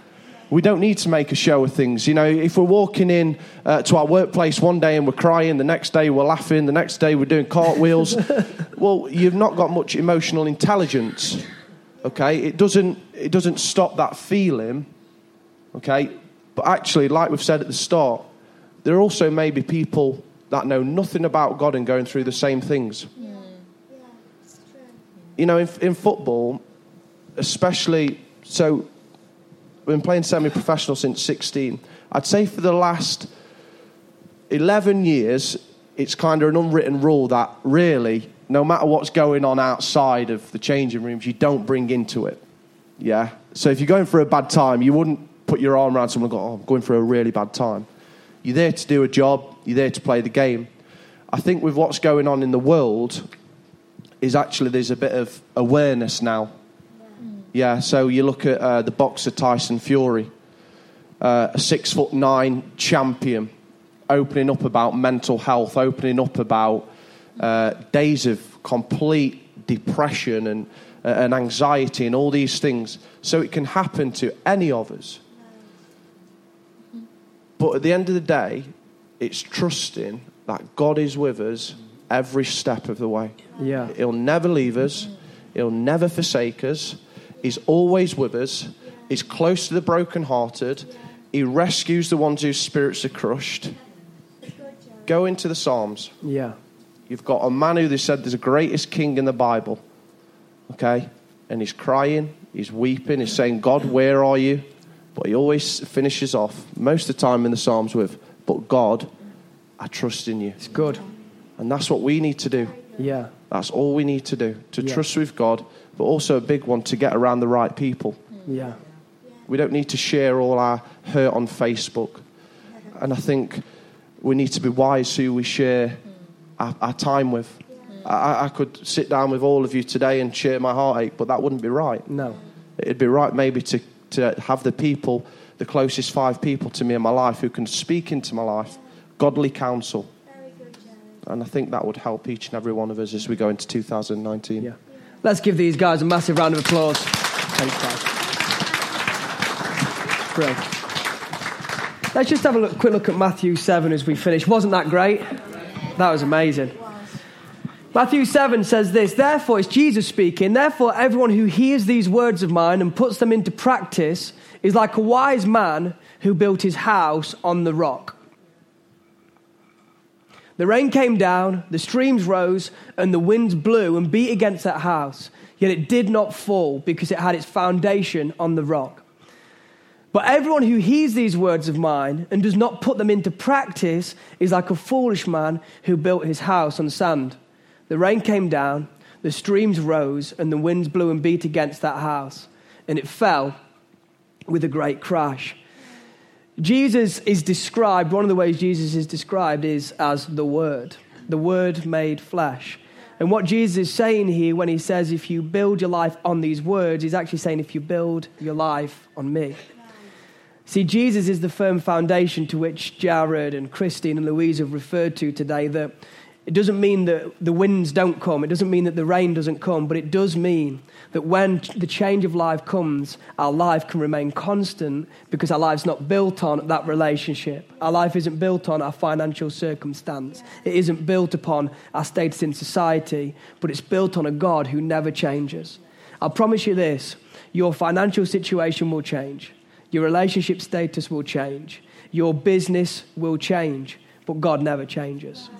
We 0.50 0.62
don't 0.62 0.78
need 0.78 0.98
to 0.98 1.08
make 1.08 1.32
a 1.32 1.34
show 1.34 1.64
of 1.64 1.72
things. 1.72 2.06
You 2.06 2.14
know, 2.14 2.26
if 2.26 2.56
we're 2.56 2.64
walking 2.64 3.10
in 3.10 3.38
uh, 3.64 3.82
to 3.82 3.96
our 3.96 4.06
workplace 4.06 4.60
one 4.60 4.78
day 4.78 4.96
and 4.96 5.06
we're 5.06 5.12
crying, 5.12 5.56
the 5.56 5.64
next 5.64 5.92
day 5.92 6.10
we're 6.10 6.24
laughing, 6.24 6.66
the 6.66 6.72
next 6.72 6.98
day 6.98 7.16
we're 7.16 7.24
doing 7.24 7.46
cartwheels, 7.46 8.16
well, 8.76 9.08
you've 9.10 9.34
not 9.34 9.56
got 9.56 9.70
much 9.70 9.96
emotional 9.96 10.46
intelligence. 10.46 11.42
Okay? 12.06 12.38
It 12.38 12.56
doesn't, 12.56 12.98
it 13.12 13.32
doesn't 13.32 13.58
stop 13.58 13.96
that 13.96 14.16
feeling. 14.16 14.86
Okay? 15.74 16.10
But 16.54 16.68
actually, 16.68 17.08
like 17.08 17.30
we've 17.30 17.42
said 17.42 17.60
at 17.60 17.66
the 17.66 17.72
start, 17.72 18.22
there 18.84 18.94
are 18.94 19.00
also 19.00 19.30
maybe 19.30 19.62
people 19.62 20.24
that 20.50 20.66
know 20.66 20.82
nothing 20.82 21.24
about 21.24 21.58
God 21.58 21.74
and 21.74 21.86
going 21.86 22.04
through 22.04 22.24
the 22.24 22.32
same 22.32 22.60
things. 22.60 23.06
Yeah. 23.18 23.34
You 25.36 25.46
know, 25.46 25.58
in, 25.58 25.68
in 25.80 25.94
football, 25.94 26.62
especially, 27.36 28.20
so 28.42 28.88
I've 29.80 29.86
been 29.86 30.02
playing 30.02 30.22
semi 30.22 30.48
professional 30.48 30.94
since 30.94 31.20
16. 31.20 31.80
I'd 32.12 32.26
say 32.26 32.46
for 32.46 32.60
the 32.60 32.72
last 32.72 33.28
11 34.50 35.04
years, 35.04 35.58
it's 35.96 36.14
kind 36.14 36.42
of 36.42 36.50
an 36.50 36.56
unwritten 36.56 37.00
rule 37.00 37.28
that 37.28 37.50
really, 37.64 38.30
no 38.48 38.64
matter 38.64 38.86
what's 38.86 39.10
going 39.10 39.44
on 39.44 39.58
outside 39.58 40.30
of 40.30 40.50
the 40.52 40.58
changing 40.58 41.02
rooms, 41.02 41.26
you 41.26 41.32
don't 41.32 41.66
bring 41.66 41.90
into 41.90 42.26
it. 42.26 42.42
Yeah? 42.98 43.30
So 43.54 43.70
if 43.70 43.80
you're 43.80 43.86
going 43.86 44.06
through 44.06 44.22
a 44.22 44.26
bad 44.26 44.50
time, 44.50 44.82
you 44.82 44.92
wouldn't 44.92 45.46
put 45.46 45.60
your 45.60 45.76
arm 45.76 45.96
around 45.96 46.08
someone 46.10 46.30
and 46.30 46.38
go, 46.38 46.44
oh, 46.44 46.54
I'm 46.54 46.64
going 46.64 46.82
through 46.82 46.98
a 46.98 47.02
really 47.02 47.30
bad 47.30 47.52
time. 47.52 47.86
You're 48.42 48.54
there 48.54 48.72
to 48.72 48.86
do 48.86 49.02
a 49.02 49.08
job, 49.08 49.56
you're 49.64 49.76
there 49.76 49.90
to 49.90 50.00
play 50.00 50.20
the 50.20 50.28
game. 50.28 50.68
I 51.32 51.40
think 51.40 51.62
with 51.62 51.74
what's 51.74 51.98
going 51.98 52.28
on 52.28 52.42
in 52.42 52.52
the 52.52 52.58
world, 52.58 53.28
is 54.22 54.34
actually 54.34 54.70
there's 54.70 54.90
a 54.90 54.96
bit 54.96 55.12
of 55.12 55.42
awareness 55.56 56.22
now 56.22 56.50
yeah, 57.56 57.80
so 57.80 58.08
you 58.08 58.22
look 58.22 58.44
at 58.44 58.60
uh, 58.60 58.82
the 58.82 58.90
boxer 58.90 59.30
Tyson 59.30 59.78
Fury, 59.78 60.30
uh, 61.22 61.48
a 61.54 61.58
six 61.58 61.90
foot 61.90 62.12
nine 62.12 62.62
champion, 62.76 63.48
opening 64.10 64.50
up 64.50 64.62
about 64.62 64.94
mental 64.94 65.38
health, 65.38 65.78
opening 65.78 66.20
up 66.20 66.38
about 66.38 66.86
uh, 67.40 67.74
days 67.92 68.26
of 68.26 68.62
complete 68.62 69.66
depression 69.66 70.46
and, 70.46 70.66
uh, 71.04 71.08
and 71.08 71.34
anxiety 71.34 72.06
and 72.06 72.14
all 72.14 72.30
these 72.30 72.58
things. 72.58 72.98
So 73.22 73.40
it 73.40 73.52
can 73.52 73.64
happen 73.64 74.12
to 74.12 74.34
any 74.46 74.70
of 74.72 74.90
us. 74.90 75.20
But 77.58 77.76
at 77.76 77.82
the 77.82 77.92
end 77.92 78.08
of 78.08 78.14
the 78.14 78.20
day, 78.20 78.64
it's 79.20 79.40
trusting 79.40 80.20
that 80.46 80.76
God 80.76 80.98
is 80.98 81.16
with 81.16 81.40
us 81.40 81.74
every 82.10 82.44
step 82.44 82.88
of 82.88 82.98
the 82.98 83.08
way. 83.08 83.32
Yeah. 83.60 83.92
He'll 83.94 84.12
never 84.12 84.48
leave 84.48 84.76
us, 84.76 85.08
He'll 85.54 85.70
never 85.70 86.08
forsake 86.08 86.62
us. 86.64 86.96
He's 87.42 87.58
always 87.66 88.16
with 88.16 88.34
us. 88.34 88.68
He's 89.08 89.22
close 89.22 89.68
to 89.68 89.74
the 89.74 89.80
brokenhearted. 89.80 90.84
He 91.32 91.44
rescues 91.44 92.10
the 92.10 92.16
ones 92.16 92.42
whose 92.42 92.60
spirits 92.60 93.04
are 93.04 93.10
crushed. 93.10 93.72
Go 95.06 95.26
into 95.26 95.48
the 95.48 95.54
Psalms. 95.54 96.10
Yeah. 96.22 96.54
You've 97.08 97.24
got 97.24 97.38
a 97.38 97.50
man 97.50 97.76
who 97.76 97.88
they 97.88 97.96
said 97.96 98.26
is 98.26 98.32
the 98.32 98.38
greatest 98.38 98.90
king 98.90 99.18
in 99.18 99.24
the 99.24 99.32
Bible. 99.32 99.82
Okay? 100.72 101.08
And 101.48 101.60
he's 101.60 101.72
crying, 101.72 102.34
he's 102.52 102.72
weeping, 102.72 103.20
he's 103.20 103.32
saying, 103.32 103.60
God, 103.60 103.84
where 103.84 104.24
are 104.24 104.36
you? 104.38 104.62
But 105.14 105.26
he 105.26 105.34
always 105.34 105.80
finishes 105.80 106.34
off, 106.34 106.66
most 106.76 107.08
of 107.08 107.16
the 107.16 107.20
time 107.20 107.44
in 107.44 107.50
the 107.50 107.56
Psalms, 107.56 107.94
with, 107.94 108.18
But 108.44 108.68
God, 108.68 109.08
I 109.78 109.86
trust 109.86 110.28
in 110.28 110.40
you. 110.40 110.48
It's 110.48 110.68
good. 110.68 110.98
And 111.58 111.70
that's 111.70 111.88
what 111.88 112.02
we 112.02 112.20
need 112.20 112.38
to 112.40 112.48
do. 112.48 112.68
Yeah. 112.98 113.28
That's 113.50 113.70
all 113.70 113.94
we 113.94 114.04
need 114.04 114.24
to 114.26 114.36
do 114.36 114.56
to 114.72 114.82
yeah. 114.82 114.92
trust 114.92 115.16
with 115.16 115.36
God 115.36 115.64
but 115.96 116.04
also 116.04 116.36
a 116.36 116.40
big 116.40 116.64
one 116.64 116.82
to 116.82 116.96
get 116.96 117.14
around 117.14 117.40
the 117.40 117.48
right 117.48 117.74
people. 117.74 118.16
Yeah. 118.46 118.74
We 119.46 119.56
don't 119.56 119.72
need 119.72 119.88
to 119.90 119.96
share 119.96 120.40
all 120.40 120.58
our 120.58 120.82
hurt 121.04 121.32
on 121.32 121.46
Facebook. 121.46 122.20
And 123.00 123.12
I 123.12 123.16
think 123.16 123.62
we 124.20 124.34
need 124.34 124.48
to 124.48 124.60
be 124.60 124.68
wise 124.68 125.16
who 125.16 125.32
we 125.32 125.42
share 125.42 125.96
our, 126.58 126.74
our 126.80 126.92
time 126.92 127.32
with. 127.32 127.58
I, 128.04 128.44
I, 128.44 128.48
could 128.48 128.86
sit 128.86 129.08
down 129.08 129.30
with 129.30 129.42
all 129.42 129.64
of 129.64 129.74
you 129.74 129.82
today 129.82 130.20
and 130.20 130.34
share 130.34 130.60
my 130.60 130.72
heartache, 130.72 131.16
but 131.16 131.26
that 131.28 131.42
wouldn't 131.42 131.62
be 131.62 131.68
right. 131.68 132.08
No. 132.08 132.38
It'd 132.78 132.98
be 132.98 133.08
right 133.08 133.34
maybe 133.34 133.62
to, 133.62 133.80
to 134.10 134.40
have 134.40 134.62
the 134.62 134.70
people, 134.70 135.26
the 135.58 135.64
closest 135.64 136.12
five 136.12 136.40
people 136.40 136.70
to 136.70 136.84
me 136.84 136.94
in 136.94 137.02
my 137.02 137.10
life 137.10 137.40
who 137.40 137.50
can 137.50 137.66
speak 137.66 138.12
into 138.12 138.34
my 138.34 138.42
life, 138.42 138.78
godly 139.18 139.50
counsel. 139.50 140.08
And 141.26 141.42
I 141.42 141.46
think 141.46 141.72
that 141.72 141.84
would 141.84 141.96
help 141.96 142.28
each 142.28 142.46
and 142.46 142.54
every 142.54 142.72
one 142.72 142.92
of 142.92 143.00
us 143.00 143.12
as 143.12 143.28
we 143.28 143.34
go 143.34 143.48
into 143.48 143.66
2019. 143.66 144.62
Yeah. 144.62 144.72
Let's 145.24 145.40
give 145.40 145.56
these 145.56 145.76
guys 145.76 146.02
a 146.02 146.04
massive 146.04 146.38
round 146.38 146.54
of 146.54 146.60
applause. 146.60 146.98
Thanks, 146.98 147.82
guys. 147.82 148.16
Great. 150.34 150.56
Let's 152.14 152.30
just 152.30 152.44
have 152.44 152.54
a 152.54 152.58
look, 152.60 152.78
quick 152.78 152.92
look 152.92 153.08
at 153.08 153.16
Matthew 153.16 153.56
7 153.56 153.92
as 153.92 154.06
we 154.06 154.14
finish. 154.14 154.46
Wasn't 154.46 154.70
that 154.70 154.88
great? 154.88 155.20
That 155.98 156.10
was 156.10 156.22
amazing. 156.22 156.76
Matthew 157.94 158.26
7 158.26 158.62
says 158.64 158.92
this 158.92 159.14
Therefore, 159.14 159.58
it's 159.58 159.68
Jesus 159.68 160.06
speaking, 160.06 160.52
therefore, 160.52 160.94
everyone 160.94 161.30
who 161.30 161.46
hears 161.46 161.86
these 161.86 162.08
words 162.08 162.42
of 162.42 162.50
mine 162.50 162.82
and 162.82 162.94
puts 162.94 163.16
them 163.16 163.32
into 163.32 163.50
practice 163.50 164.34
is 164.62 164.74
like 164.74 164.98
a 164.98 165.00
wise 165.00 165.46
man 165.46 165.94
who 166.20 166.34
built 166.34 166.60
his 166.60 166.74
house 166.74 167.34
on 167.42 167.64
the 167.64 167.72
rock. 167.72 168.16
The 170.58 170.66
rain 170.66 170.90
came 170.90 171.16
down, 171.16 171.64
the 171.70 171.78
streams 171.78 172.24
rose, 172.24 172.70
and 172.98 173.14
the 173.14 173.18
winds 173.18 173.54
blew 173.54 173.96
and 173.96 174.10
beat 174.10 174.30
against 174.30 174.64
that 174.64 174.80
house. 174.80 175.30
Yet 175.58 175.70
it 175.70 175.88
did 175.88 176.10
not 176.10 176.34
fall 176.34 176.80
because 176.80 177.10
it 177.10 177.18
had 177.18 177.34
its 177.34 177.46
foundation 177.46 178.34
on 178.38 178.56
the 178.56 178.64
rock. 178.64 179.05
But 180.16 180.24
everyone 180.24 180.62
who 180.62 180.78
hears 180.78 181.12
these 181.12 181.36
words 181.36 181.68
of 181.68 181.76
mine 181.76 182.26
and 182.30 182.42
does 182.42 182.56
not 182.56 182.80
put 182.80 182.96
them 182.96 183.10
into 183.10 183.30
practice 183.30 184.14
is 184.40 184.50
like 184.50 184.70
a 184.70 184.74
foolish 184.74 185.26
man 185.26 185.60
who 185.82 185.94
built 185.98 186.24
his 186.24 186.40
house 186.40 186.80
on 186.80 186.88
sand. 186.88 187.36
The 187.88 187.98
rain 187.98 188.22
came 188.22 188.48
down, 188.48 188.88
the 189.20 189.30
streams 189.30 189.78
rose, 189.78 190.32
and 190.38 190.50
the 190.50 190.56
winds 190.56 190.88
blew 190.88 191.10
and 191.10 191.20
beat 191.20 191.44
against 191.44 191.82
that 191.82 191.98
house, 191.98 192.48
and 192.88 192.98
it 192.98 193.06
fell 193.06 193.56
with 194.46 194.64
a 194.64 194.68
great 194.68 195.02
crash. 195.02 195.54
Jesus 196.62 197.18
is 197.18 197.42
described, 197.42 198.10
one 198.10 198.24
of 198.24 198.30
the 198.30 198.34
ways 198.34 198.58
Jesus 198.58 198.94
is 198.94 199.06
described 199.06 199.66
is 199.66 199.92
as 199.98 200.24
the 200.24 200.46
Word, 200.46 200.96
the 201.28 201.36
Word 201.36 201.84
made 201.84 202.22
flesh. 202.22 202.78
And 203.20 203.30
what 203.30 203.44
Jesus 203.44 203.76
is 203.76 203.92
saying 203.92 204.28
here 204.28 204.56
when 204.56 204.68
he 204.68 204.78
says, 204.78 205.12
if 205.12 205.28
you 205.28 205.42
build 205.42 205.82
your 205.82 205.90
life 205.90 206.16
on 206.24 206.40
these 206.40 206.62
words, 206.62 207.02
he's 207.02 207.12
actually 207.12 207.40
saying, 207.40 207.60
if 207.60 207.74
you 207.74 207.82
build 207.82 208.28
your 208.40 208.54
life 208.54 209.08
on 209.14 209.30
me. 209.30 209.54
See, 210.68 210.82
Jesus 210.82 211.28
is 211.28 211.40
the 211.40 211.48
firm 211.48 211.78
foundation 211.78 212.48
to 212.48 212.58
which 212.58 212.98
Jared 212.98 213.54
and 213.54 213.70
Christine 213.70 214.16
and 214.16 214.26
Louise 214.26 214.58
have 214.58 214.72
referred 214.72 215.14
to 215.16 215.30
today. 215.30 215.68
That 215.68 215.92
it 216.44 216.54
doesn't 216.54 216.80
mean 216.80 217.04
that 217.04 217.32
the 217.40 217.52
winds 217.52 217.92
don't 217.92 218.20
come, 218.20 218.42
it 218.42 218.48
doesn't 218.48 218.68
mean 218.68 218.82
that 218.84 218.96
the 218.96 219.04
rain 219.04 219.32
doesn't 219.32 219.60
come, 219.60 219.86
but 219.86 219.96
it 219.96 220.10
does 220.10 220.36
mean 220.36 220.82
that 221.12 221.22
when 221.22 221.60
the 221.76 221.86
change 221.86 222.24
of 222.24 222.34
life 222.34 222.64
comes, 222.64 223.16
our 223.38 223.52
life 223.52 223.86
can 223.86 224.00
remain 224.00 224.32
constant 224.32 225.08
because 225.30 225.52
our 225.52 225.58
life's 225.58 225.86
not 225.86 226.08
built 226.08 226.42
on 226.42 226.66
that 226.66 226.86
relationship. 226.86 227.70
Our 227.80 227.92
life 227.92 228.16
isn't 228.16 228.38
built 228.38 228.68
on 228.68 228.82
our 228.82 228.92
financial 228.92 229.50
circumstance. 229.50 230.42
It 230.64 230.74
isn't 230.74 231.06
built 231.06 231.32
upon 231.32 231.70
our 231.94 232.04
status 232.04 232.42
in 232.42 232.52
society, 232.52 233.36
but 233.60 233.70
it's 233.70 233.80
built 233.80 234.16
on 234.16 234.26
a 234.26 234.32
God 234.32 234.66
who 234.66 234.80
never 234.80 235.12
changes. 235.12 235.78
I'll 236.20 236.30
promise 236.30 236.66
you 236.66 236.74
this 236.74 237.16
your 237.52 237.72
financial 237.72 238.26
situation 238.26 238.90
will 238.90 239.02
change, 239.02 239.52
your 239.90 240.04
relationship 240.04 240.60
status 240.60 241.10
will 241.10 241.22
change, 241.22 241.82
your 242.10 242.34
business 242.34 243.04
will 243.16 243.36
change, 243.36 243.98
but 244.26 244.40
God 244.40 244.62
never 244.62 244.84
changes. 244.84 245.50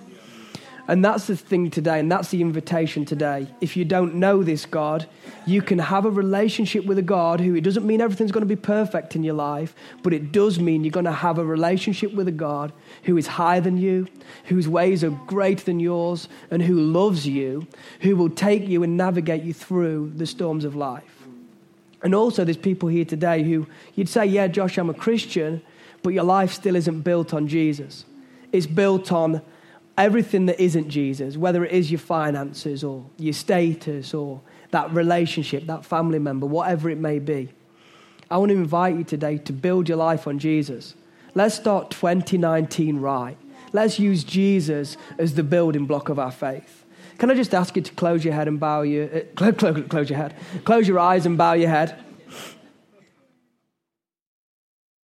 And 0.89 1.03
that's 1.03 1.27
the 1.27 1.35
thing 1.35 1.69
today, 1.69 1.99
and 1.99 2.09
that's 2.09 2.29
the 2.29 2.41
invitation 2.41 3.03
today. 3.03 3.47
If 3.59 3.75
you 3.75 3.83
don't 3.83 4.15
know 4.15 4.41
this 4.41 4.65
God, 4.65 5.05
you 5.45 5.61
can 5.61 5.79
have 5.79 6.05
a 6.05 6.09
relationship 6.09 6.85
with 6.85 6.97
a 6.97 7.01
God 7.01 7.41
who 7.41 7.55
it 7.55 7.61
doesn't 7.61 7.85
mean 7.85 7.99
everything's 7.99 8.31
going 8.31 8.47
to 8.47 8.55
be 8.55 8.55
perfect 8.55 9.13
in 9.13 9.21
your 9.21 9.33
life, 9.33 9.75
but 10.01 10.13
it 10.13 10.31
does 10.31 10.61
mean 10.61 10.85
you're 10.85 10.91
going 10.91 11.03
to 11.03 11.11
have 11.11 11.39
a 11.39 11.45
relationship 11.45 12.13
with 12.13 12.29
a 12.29 12.31
God 12.31 12.71
who 13.03 13.17
is 13.17 13.27
higher 13.27 13.59
than 13.59 13.75
you, 13.77 14.07
whose 14.45 14.69
ways 14.69 15.03
are 15.03 15.09
greater 15.09 15.65
than 15.65 15.81
yours, 15.81 16.29
and 16.51 16.61
who 16.61 16.79
loves 16.79 17.27
you, 17.27 17.67
who 17.99 18.15
will 18.15 18.29
take 18.29 18.65
you 18.65 18.81
and 18.81 18.95
navigate 18.95 19.43
you 19.43 19.53
through 19.53 20.13
the 20.15 20.25
storms 20.25 20.63
of 20.63 20.73
life. 20.73 21.16
And 22.07 22.15
also, 22.15 22.45
there's 22.45 22.55
people 22.55 22.87
here 22.87 23.03
today 23.03 23.43
who 23.43 23.67
you'd 23.95 24.07
say, 24.07 24.25
Yeah, 24.25 24.47
Josh, 24.47 24.77
I'm 24.77 24.89
a 24.89 24.93
Christian, 24.93 25.61
but 26.03 26.13
your 26.13 26.23
life 26.23 26.53
still 26.53 26.77
isn't 26.77 27.01
built 27.01 27.33
on 27.33 27.49
Jesus. 27.49 28.05
It's 28.53 28.65
built 28.65 29.11
on 29.11 29.41
everything 29.97 30.45
that 30.45 30.57
isn't 30.57 30.87
Jesus, 30.87 31.35
whether 31.35 31.65
it 31.65 31.73
is 31.73 31.91
your 31.91 31.99
finances 31.99 32.81
or 32.81 33.03
your 33.17 33.33
status 33.33 34.13
or 34.13 34.39
that 34.71 34.89
relationship, 34.93 35.65
that 35.65 35.83
family 35.83 36.17
member, 36.17 36.45
whatever 36.45 36.89
it 36.89 36.97
may 36.97 37.19
be. 37.19 37.49
I 38.31 38.37
want 38.37 38.51
to 38.51 38.55
invite 38.55 38.95
you 38.95 39.03
today 39.03 39.37
to 39.39 39.51
build 39.51 39.89
your 39.89 39.97
life 39.97 40.27
on 40.27 40.39
Jesus. 40.39 40.95
Let's 41.35 41.55
start 41.55 41.91
2019 41.91 43.01
right. 43.01 43.35
Let's 43.73 43.99
use 43.99 44.23
Jesus 44.23 44.95
as 45.17 45.35
the 45.35 45.43
building 45.43 45.85
block 45.85 46.07
of 46.07 46.19
our 46.19 46.31
faith. 46.31 46.76
Can 47.17 47.31
I 47.31 47.33
just 47.35 47.53
ask 47.53 47.75
you 47.75 47.81
to 47.81 47.91
close 47.93 48.23
your 48.23 48.33
head 48.33 48.47
and 48.47 48.59
bow 48.59 48.81
your 48.81 49.05
uh, 49.05 49.21
close, 49.35 49.85
close 49.87 50.09
your 50.09 50.17
head, 50.17 50.35
close 50.65 50.87
your 50.87 50.99
eyes 50.99 51.25
and 51.25 51.37
bow 51.37 51.53
your 51.53 51.69
head. 51.69 51.95